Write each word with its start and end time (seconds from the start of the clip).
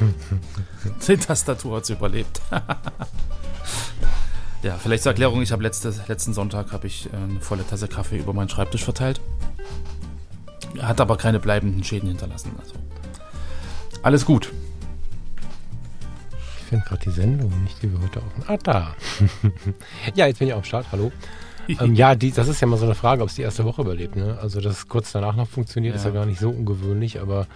Die 1.08 1.16
Tastatur 1.16 1.76
hat 1.76 1.84
es 1.84 1.90
überlebt. 1.90 2.40
ja, 4.62 4.76
vielleicht 4.76 5.02
zur 5.02 5.12
Erklärung, 5.12 5.42
ich 5.42 5.52
habe 5.52 5.62
letzte, 5.62 5.94
letzten 6.08 6.34
Sonntag 6.34 6.72
habe 6.72 6.86
ich 6.86 7.08
äh, 7.12 7.16
eine 7.16 7.40
volle 7.40 7.66
Tasse 7.66 7.88
Kaffee 7.88 8.18
über 8.18 8.32
meinen 8.32 8.48
Schreibtisch 8.48 8.84
verteilt. 8.84 9.20
Hat 10.80 11.00
aber 11.00 11.16
keine 11.16 11.40
bleibenden 11.40 11.84
Schäden 11.84 12.08
hinterlassen. 12.08 12.52
Also 12.58 12.74
alles 14.02 14.24
gut. 14.24 14.52
Ich 16.58 16.64
finde 16.66 16.84
gerade 16.86 17.02
die 17.02 17.10
Sendung 17.10 17.50
nicht, 17.64 17.82
die 17.82 17.92
wir 17.92 18.00
heute 18.00 18.20
aufnehmen. 18.20 18.44
Ah, 18.46 18.56
da. 18.62 18.94
ja, 20.14 20.26
jetzt 20.26 20.38
bin 20.38 20.48
ich 20.48 20.54
am 20.54 20.62
Start. 20.62 20.86
Hallo. 20.92 21.10
ähm, 21.68 21.94
ja, 21.94 22.14
die, 22.14 22.30
das 22.30 22.48
ist 22.48 22.60
ja 22.60 22.68
mal 22.68 22.76
so 22.76 22.84
eine 22.84 22.94
Frage, 22.94 23.22
ob 23.22 23.28
es 23.28 23.34
die 23.34 23.42
erste 23.42 23.64
Woche 23.64 23.82
überlebt. 23.82 24.16
Ne? 24.16 24.38
Also, 24.40 24.60
dass 24.60 24.78
es 24.78 24.88
kurz 24.88 25.12
danach 25.12 25.34
noch 25.34 25.48
funktioniert, 25.48 25.94
ja. 25.94 25.98
ist 25.98 26.04
ja 26.04 26.12
gar 26.12 26.26
nicht 26.26 26.38
so 26.38 26.48
ungewöhnlich, 26.48 27.20
aber 27.20 27.48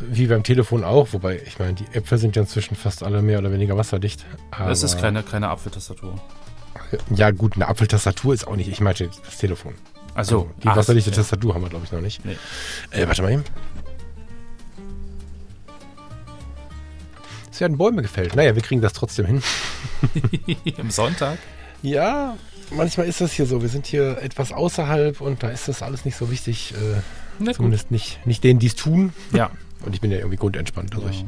wie 0.00 0.26
beim 0.26 0.42
Telefon 0.42 0.84
auch, 0.84 1.12
wobei, 1.12 1.40
ich 1.46 1.58
meine, 1.58 1.74
die 1.74 1.86
Äpfel 1.92 2.18
sind 2.18 2.36
ja 2.36 2.42
inzwischen 2.42 2.76
fast 2.76 3.02
alle 3.02 3.22
mehr 3.22 3.38
oder 3.38 3.52
weniger 3.52 3.76
wasserdicht. 3.76 4.24
Das 4.56 4.82
ist 4.82 5.00
keine, 5.00 5.22
keine 5.22 5.48
Apfeltastatur. 5.48 6.20
Ja, 7.14 7.30
gut, 7.30 7.54
eine 7.54 7.68
Apfeltastatur 7.68 8.34
ist 8.34 8.46
auch 8.46 8.56
nicht. 8.56 8.68
Ich 8.68 8.80
meinte 8.80 9.08
das 9.24 9.38
Telefon. 9.38 9.74
Also, 10.14 10.40
also 10.40 10.50
die 10.62 10.68
wasserdichte 10.68 11.10
ja. 11.10 11.16
Tastatur 11.16 11.54
haben 11.54 11.62
wir, 11.62 11.68
glaube 11.68 11.84
ich, 11.84 11.92
noch 11.92 12.00
nicht. 12.00 12.24
Nee. 12.24 12.36
Äh, 12.90 13.06
warte 13.06 13.22
mal 13.22 13.32
eben. 13.32 13.44
Es 17.50 17.60
werden 17.60 17.78
Bäume 17.78 18.02
gefällt. 18.02 18.36
Naja, 18.36 18.54
wir 18.54 18.62
kriegen 18.62 18.80
das 18.80 18.92
trotzdem 18.92 19.26
hin. 19.26 19.42
Am 20.78 20.90
Sonntag? 20.90 21.38
Ja, 21.82 22.36
manchmal 22.70 23.06
ist 23.06 23.20
das 23.20 23.32
hier 23.32 23.46
so. 23.46 23.62
Wir 23.62 23.68
sind 23.68 23.86
hier 23.86 24.18
etwas 24.22 24.52
außerhalb 24.52 25.20
und 25.20 25.42
da 25.42 25.48
ist 25.48 25.68
das 25.68 25.82
alles 25.82 26.04
nicht 26.04 26.16
so 26.16 26.30
wichtig. 26.30 26.74
Äh, 27.40 27.52
zumindest 27.52 27.90
nicht, 27.90 28.24
nicht 28.26 28.44
denen, 28.44 28.58
die 28.58 28.66
es 28.66 28.74
tun. 28.74 29.12
Ja. 29.32 29.50
Und 29.84 29.94
ich 29.94 30.00
bin 30.00 30.10
ja 30.10 30.18
irgendwie 30.18 30.36
grundentspannt. 30.36 30.94
Also 30.94 31.06
ja. 31.06 31.12
ich 31.12 31.24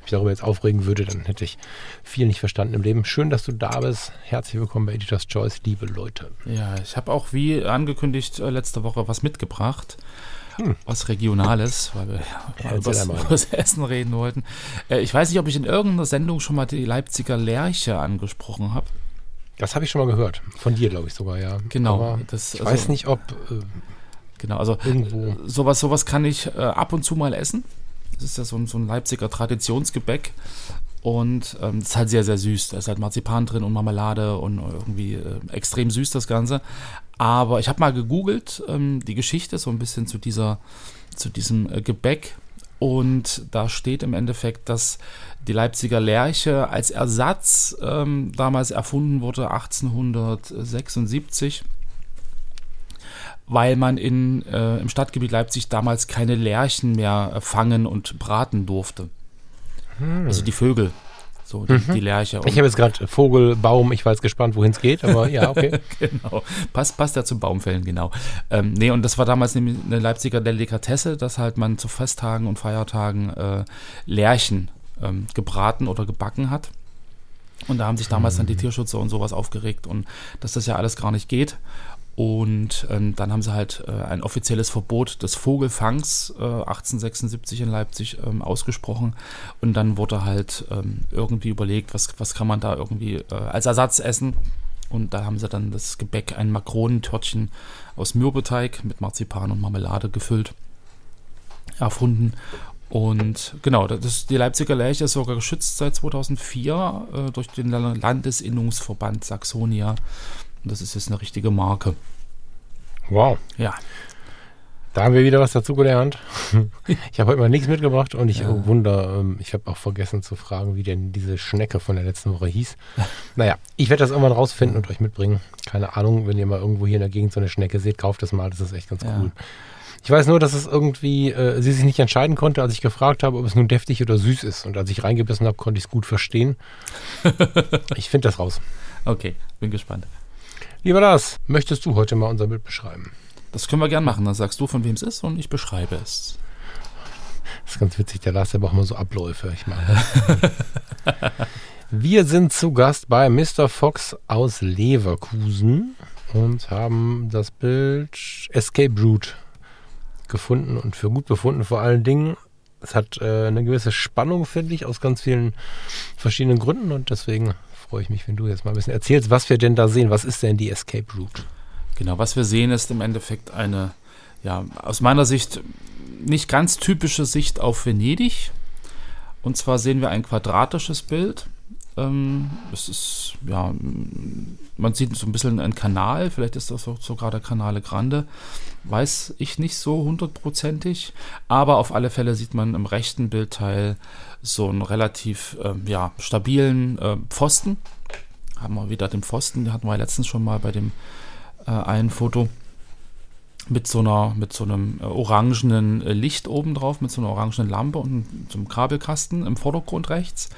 mich 0.00 0.10
darüber 0.10 0.30
jetzt 0.30 0.42
aufregen 0.42 0.86
würde, 0.86 1.04
dann 1.04 1.24
hätte 1.24 1.44
ich 1.44 1.58
viel 2.02 2.26
nicht 2.26 2.40
verstanden 2.40 2.74
im 2.74 2.82
Leben. 2.82 3.04
Schön, 3.04 3.30
dass 3.30 3.44
du 3.44 3.52
da 3.52 3.80
bist. 3.80 4.12
Herzlich 4.24 4.60
willkommen 4.60 4.86
bei 4.86 4.94
Editor's 4.94 5.26
Choice, 5.26 5.60
liebe 5.64 5.86
Leute. 5.86 6.30
Ja, 6.46 6.76
ich 6.82 6.96
habe 6.96 7.12
auch 7.12 7.32
wie 7.32 7.62
angekündigt 7.64 8.38
äh, 8.38 8.50
letzte 8.50 8.82
Woche 8.82 9.08
was 9.08 9.22
mitgebracht. 9.22 9.98
Hm. 10.56 10.76
Was 10.84 11.08
Regionales, 11.08 11.92
weil 11.94 12.08
wir 12.08 12.20
ja, 12.62 12.76
über 12.76 12.92
das 13.28 13.44
Essen 13.52 13.84
reden 13.84 14.12
wollten. 14.12 14.44
Äh, 14.88 15.00
ich 15.00 15.12
weiß 15.12 15.30
nicht, 15.30 15.38
ob 15.38 15.48
ich 15.48 15.56
in 15.56 15.64
irgendeiner 15.64 16.06
Sendung 16.06 16.40
schon 16.40 16.56
mal 16.56 16.66
die 16.66 16.84
Leipziger 16.84 17.36
Lerche 17.36 17.98
angesprochen 17.98 18.74
habe. 18.74 18.86
Das 19.58 19.74
habe 19.74 19.84
ich 19.84 19.90
schon 19.90 20.04
mal 20.04 20.10
gehört. 20.10 20.42
Von 20.56 20.74
dir, 20.74 20.88
glaube 20.88 21.08
ich 21.08 21.14
sogar, 21.14 21.38
ja. 21.38 21.58
Genau. 21.68 22.18
Das, 22.28 22.54
ich 22.54 22.60
also, 22.60 22.72
weiß 22.72 22.88
nicht, 22.88 23.06
ob. 23.06 23.20
Äh, 23.50 23.60
genau, 24.38 24.56
also 24.56 24.78
irgendwo. 24.84 25.36
Sowas, 25.46 25.80
sowas 25.80 26.06
kann 26.06 26.24
ich 26.24 26.46
äh, 26.46 26.60
ab 26.60 26.92
und 26.94 27.04
zu 27.04 27.14
mal 27.14 27.34
essen. 27.34 27.62
Das 28.20 28.30
ist 28.30 28.38
ja 28.38 28.44
so 28.44 28.56
ein, 28.56 28.66
so 28.66 28.78
ein 28.78 28.86
Leipziger 28.86 29.28
Traditionsgebäck. 29.30 30.32
Und 31.02 31.56
ähm, 31.62 31.78
ist 31.78 31.96
halt 31.96 32.10
sehr, 32.10 32.24
sehr 32.24 32.36
süß. 32.36 32.68
Da 32.68 32.76
ist 32.78 32.88
halt 32.88 32.98
Marzipan 32.98 33.46
drin 33.46 33.64
und 33.64 33.72
Marmelade 33.72 34.36
und 34.36 34.58
irgendwie 34.58 35.14
äh, 35.14 35.38
extrem 35.50 35.90
süß 35.90 36.10
das 36.10 36.26
Ganze. 36.26 36.60
Aber 37.16 37.58
ich 37.58 37.68
habe 37.68 37.80
mal 37.80 37.94
gegoogelt, 37.94 38.62
ähm, 38.68 39.02
die 39.04 39.14
Geschichte 39.14 39.56
so 39.58 39.70
ein 39.70 39.78
bisschen 39.78 40.06
zu 40.06 40.18
dieser, 40.18 40.58
zu 41.16 41.30
diesem 41.30 41.72
äh, 41.72 41.80
Gebäck. 41.80 42.36
Und 42.78 43.46
da 43.50 43.70
steht 43.70 44.02
im 44.02 44.12
Endeffekt, 44.14 44.68
dass 44.68 44.98
die 45.46 45.52
Leipziger 45.52 46.00
Lerche 46.00 46.68
als 46.68 46.90
Ersatz 46.90 47.76
ähm, 47.82 48.32
damals 48.36 48.70
erfunden 48.70 49.22
wurde, 49.22 49.50
1876 49.50 51.64
weil 53.50 53.76
man 53.76 53.98
in, 53.98 54.46
äh, 54.46 54.78
im 54.78 54.88
Stadtgebiet 54.88 55.32
Leipzig 55.32 55.68
damals 55.68 56.06
keine 56.06 56.36
Lerchen 56.36 56.92
mehr 56.92 57.32
äh, 57.34 57.40
fangen 57.40 57.84
und 57.84 58.18
braten 58.18 58.64
durfte. 58.64 59.08
Hm. 59.98 60.26
Also 60.26 60.42
die 60.42 60.52
Vögel, 60.52 60.92
so 61.44 61.66
die, 61.66 61.72
mhm. 61.72 61.94
die 61.94 62.00
Lerche. 62.00 62.40
ich 62.44 62.56
habe 62.56 62.66
jetzt 62.66 62.76
gerade 62.76 63.08
Vogel, 63.08 63.56
Baum, 63.56 63.90
ich 63.90 64.06
war 64.06 64.12
jetzt 64.12 64.22
gespannt, 64.22 64.54
wohin 64.54 64.70
es 64.70 64.80
geht, 64.80 65.02
aber 65.02 65.28
ja, 65.28 65.50
okay. 65.50 65.80
genau, 65.98 66.44
passt, 66.72 66.96
passt 66.96 67.16
ja 67.16 67.24
zum 67.24 67.40
Baumfällen, 67.40 67.84
genau. 67.84 68.12
Ähm, 68.50 68.72
nee, 68.72 68.92
und 68.92 69.02
das 69.02 69.18
war 69.18 69.26
damals 69.26 69.56
eine, 69.56 69.74
eine 69.84 69.98
Leipziger 69.98 70.40
Delikatesse, 70.40 71.16
dass 71.16 71.38
halt 71.38 71.58
man 71.58 71.76
zu 71.76 71.88
Festtagen 71.88 72.46
und 72.46 72.58
Feiertagen 72.58 73.30
äh, 73.30 73.64
Lerchen 74.06 74.70
ähm, 75.02 75.26
gebraten 75.34 75.88
oder 75.88 76.06
gebacken 76.06 76.50
hat. 76.50 76.70
Und 77.66 77.78
da 77.78 77.86
haben 77.86 77.96
sich 77.96 78.08
damals 78.08 78.36
dann 78.36 78.46
die 78.46 78.54
hm. 78.54 78.60
Tierschützer 78.60 78.98
und 78.98 79.10
sowas 79.10 79.32
aufgeregt 79.32 79.86
und 79.86 80.06
dass 80.38 80.52
das 80.52 80.66
ja 80.66 80.76
alles 80.76 80.96
gar 80.96 81.10
nicht 81.10 81.28
geht. 81.28 81.58
Und 82.16 82.86
ähm, 82.90 83.14
dann 83.16 83.32
haben 83.32 83.42
sie 83.42 83.52
halt 83.52 83.84
äh, 83.86 83.92
ein 83.92 84.22
offizielles 84.22 84.68
Verbot 84.68 85.22
des 85.22 85.36
Vogelfangs 85.36 86.34
äh, 86.38 86.42
1876 86.42 87.62
in 87.62 87.70
Leipzig 87.70 88.18
ähm, 88.26 88.42
ausgesprochen. 88.42 89.14
Und 89.60 89.74
dann 89.74 89.96
wurde 89.96 90.24
halt 90.24 90.66
ähm, 90.70 91.00
irgendwie 91.10 91.48
überlegt, 91.48 91.94
was, 91.94 92.08
was 92.18 92.34
kann 92.34 92.46
man 92.46 92.60
da 92.60 92.74
irgendwie 92.74 93.16
äh, 93.16 93.34
als 93.34 93.66
Ersatz 93.66 94.00
essen. 94.00 94.36
Und 94.90 95.14
da 95.14 95.24
haben 95.24 95.38
sie 95.38 95.48
dann 95.48 95.70
das 95.70 95.98
Gebäck, 95.98 96.36
ein 96.36 96.50
Makronentörtchen 96.50 97.50
aus 97.96 98.14
Mürbeteig 98.14 98.84
mit 98.84 99.00
Marzipan 99.00 99.52
und 99.52 99.60
Marmelade 99.60 100.10
gefüllt, 100.10 100.52
erfunden. 101.78 102.34
Und 102.90 103.54
genau, 103.62 103.86
das, 103.86 104.26
die 104.26 104.36
Leipziger 104.36 104.74
Lerche 104.74 105.04
ist 105.04 105.12
sogar 105.12 105.36
geschützt 105.36 105.78
seit 105.78 105.94
2004 105.94 107.06
äh, 107.12 107.30
durch 107.30 107.46
den 107.46 107.70
Landesinnungsverband 107.70 109.24
Saxonia. 109.24 109.94
Und 110.62 110.72
das 110.72 110.80
ist 110.82 110.94
jetzt 110.94 111.08
eine 111.08 111.20
richtige 111.20 111.50
Marke. 111.50 111.94
Wow. 113.08 113.38
Ja. 113.56 113.74
Da 114.92 115.04
haben 115.04 115.14
wir 115.14 115.22
wieder 115.22 115.38
was 115.38 115.52
dazugelernt. 115.52 116.18
Ich 117.12 117.20
habe 117.20 117.30
heute 117.30 117.40
mal 117.40 117.48
nichts 117.48 117.68
mitgebracht 117.68 118.14
und 118.14 118.28
ich 118.28 118.40
ja. 118.40 118.66
wunder, 118.66 119.18
ähm, 119.20 119.36
ich 119.38 119.52
habe 119.52 119.70
auch 119.70 119.76
vergessen 119.76 120.22
zu 120.22 120.34
fragen, 120.34 120.74
wie 120.74 120.82
denn 120.82 121.12
diese 121.12 121.38
Schnecke 121.38 121.78
von 121.78 121.94
der 121.94 122.04
letzten 122.04 122.32
Woche 122.32 122.48
hieß. 122.48 122.76
Naja, 123.36 123.56
ich 123.76 123.88
werde 123.88 124.02
das 124.02 124.10
irgendwann 124.10 124.32
rausfinden 124.32 124.76
und 124.76 124.90
euch 124.90 124.98
mitbringen. 124.98 125.40
Keine 125.66 125.96
Ahnung, 125.96 126.26
wenn 126.26 126.36
ihr 126.36 126.46
mal 126.46 126.58
irgendwo 126.58 126.86
hier 126.86 126.96
in 126.96 127.00
der 127.00 127.08
Gegend 127.08 127.32
so 127.32 127.38
eine 127.38 127.48
Schnecke 127.48 127.78
seht, 127.78 127.98
kauft 127.98 128.22
das 128.22 128.32
mal, 128.32 128.50
das 128.50 128.60
ist 128.60 128.72
echt 128.72 128.88
ganz 128.88 129.02
ja. 129.02 129.16
cool. 129.20 129.30
Ich 130.02 130.10
weiß 130.10 130.26
nur, 130.26 130.40
dass 130.40 130.54
es 130.54 130.66
irgendwie, 130.66 131.30
äh, 131.30 131.60
sie 131.60 131.72
sich 131.72 131.84
nicht 131.84 131.98
entscheiden 131.98 132.34
konnte, 132.34 132.62
als 132.62 132.72
ich 132.72 132.80
gefragt 132.80 133.22
habe, 133.22 133.38
ob 133.38 133.44
es 133.44 133.54
nun 133.54 133.68
deftig 133.68 134.02
oder 134.02 134.18
süß 134.18 134.44
ist. 134.44 134.66
Und 134.66 134.76
als 134.76 134.90
ich 134.90 135.04
reingebissen 135.04 135.46
habe, 135.46 135.56
konnte 135.56 135.78
ich 135.78 135.84
es 135.84 135.90
gut 135.90 136.06
verstehen. 136.06 136.56
ich 137.96 138.08
finde 138.08 138.28
das 138.28 138.38
raus. 138.38 138.60
Okay, 139.04 139.36
bin 139.60 139.70
gespannt. 139.70 140.06
Lieber 140.82 141.02
Lars, 141.02 141.36
möchtest 141.46 141.84
du 141.84 141.94
heute 141.94 142.16
mal 142.16 142.28
unser 142.28 142.46
Bild 142.46 142.64
beschreiben? 142.64 143.12
Das 143.52 143.68
können 143.68 143.82
wir 143.82 143.90
gern 143.90 144.02
machen. 144.02 144.24
Dann 144.24 144.34
sagst 144.34 144.60
du, 144.60 144.66
von 144.66 144.82
wem 144.82 144.94
es 144.94 145.02
ist 145.02 145.22
und 145.22 145.38
ich 145.38 145.50
beschreibe 145.50 145.96
es. 145.96 146.38
Das 147.64 147.74
ist 147.74 147.80
ganz 147.80 147.98
witzig. 147.98 148.20
Der 148.20 148.32
Lars, 148.32 148.52
der 148.52 148.60
braucht 148.60 148.72
mal 148.72 148.84
so 148.84 148.96
Abläufe. 148.96 149.52
Ich 149.54 149.66
meine. 149.66 150.02
wir 151.90 152.24
sind 152.24 152.54
zu 152.54 152.72
Gast 152.72 153.10
bei 153.10 153.28
Mr. 153.28 153.68
Fox 153.68 154.16
aus 154.26 154.62
Leverkusen 154.62 155.96
und 156.32 156.70
haben 156.70 157.28
das 157.30 157.50
Bild 157.50 158.16
Escape 158.48 158.98
Route 158.98 159.32
gefunden 160.28 160.78
und 160.78 160.96
für 160.96 161.10
gut 161.10 161.26
befunden. 161.26 161.64
Vor 161.64 161.82
allen 161.82 162.04
Dingen, 162.04 162.38
es 162.80 162.94
hat 162.94 163.18
äh, 163.20 163.48
eine 163.48 163.64
gewisse 163.64 163.92
Spannung, 163.92 164.46
finde 164.46 164.72
ich, 164.72 164.86
aus 164.86 165.02
ganz 165.02 165.20
vielen 165.20 165.52
verschiedenen 166.16 166.58
Gründen 166.58 166.90
und 166.90 167.10
deswegen 167.10 167.52
freue 167.90 168.02
ich 168.02 168.10
mich, 168.10 168.28
wenn 168.28 168.36
du 168.36 168.46
jetzt 168.46 168.64
mal 168.64 168.70
ein 168.70 168.76
bisschen 168.76 168.92
erzählst, 168.92 169.30
was 169.30 169.50
wir 169.50 169.58
denn 169.58 169.74
da 169.74 169.88
sehen. 169.88 170.10
Was 170.10 170.24
ist 170.24 170.44
denn 170.44 170.56
die 170.56 170.70
Escape 170.70 171.12
Route? 171.18 171.42
Genau, 171.96 172.18
was 172.18 172.36
wir 172.36 172.44
sehen, 172.44 172.70
ist 172.70 172.90
im 172.92 173.00
Endeffekt 173.00 173.50
eine, 173.50 173.90
ja, 174.44 174.64
aus 174.80 175.00
meiner 175.00 175.26
Sicht 175.26 175.60
nicht 176.24 176.48
ganz 176.48 176.76
typische 176.76 177.26
Sicht 177.26 177.58
auf 177.58 177.84
Venedig. 177.84 178.52
Und 179.42 179.56
zwar 179.56 179.78
sehen 179.78 180.00
wir 180.00 180.10
ein 180.10 180.22
quadratisches 180.22 181.02
Bild. 181.02 181.46
Ähm, 181.96 182.50
es 182.72 182.88
ist, 182.88 183.32
ja, 183.46 183.74
man 184.80 184.94
sieht 184.94 185.14
so 185.16 185.26
ein 185.26 185.32
bisschen 185.32 185.60
einen 185.60 185.74
Kanal, 185.74 186.30
vielleicht 186.30 186.56
ist 186.56 186.70
das 186.70 186.88
sogar 187.00 187.30
der 187.30 187.40
Canale 187.40 187.80
Grande, 187.80 188.26
weiß 188.84 189.34
ich 189.38 189.58
nicht 189.58 189.76
so 189.76 190.04
hundertprozentig, 190.04 191.12
aber 191.48 191.76
auf 191.76 191.94
alle 191.94 192.10
Fälle 192.10 192.34
sieht 192.34 192.54
man 192.54 192.74
im 192.74 192.86
rechten 192.86 193.28
Bildteil 193.28 193.96
so 194.42 194.68
einen 194.68 194.82
relativ 194.82 195.56
ähm, 195.62 195.82
ja, 195.86 196.12
stabilen 196.18 196.98
äh, 196.98 197.16
Pfosten. 197.28 197.76
Haben 198.58 198.74
wir 198.74 198.90
wieder 198.90 199.08
den 199.08 199.22
Pfosten, 199.22 199.64
den 199.64 199.72
hatten 199.72 199.86
wir 199.86 199.96
letztens 199.96 200.26
schon 200.26 200.44
mal 200.44 200.58
bei 200.58 200.72
dem 200.72 200.92
äh, 201.66 201.70
einen 201.70 202.10
Foto 202.10 202.48
mit 203.68 203.86
so 203.86 204.00
einer 204.00 204.34
mit 204.36 204.52
so 204.52 204.64
einem 204.64 204.98
äh, 205.00 205.04
orangenen 205.04 206.04
äh, 206.04 206.12
Licht 206.12 206.48
oben 206.48 206.74
drauf, 206.74 207.00
mit 207.00 207.10
so 207.10 207.20
einer 207.20 207.30
orangenen 207.30 207.68
Lampe 207.68 207.98
und 207.98 208.26
so 208.48 208.58
einem 208.58 208.68
Kabelkasten 208.68 209.46
im 209.46 209.56
Vordergrund 209.56 210.10
rechts. 210.10 210.48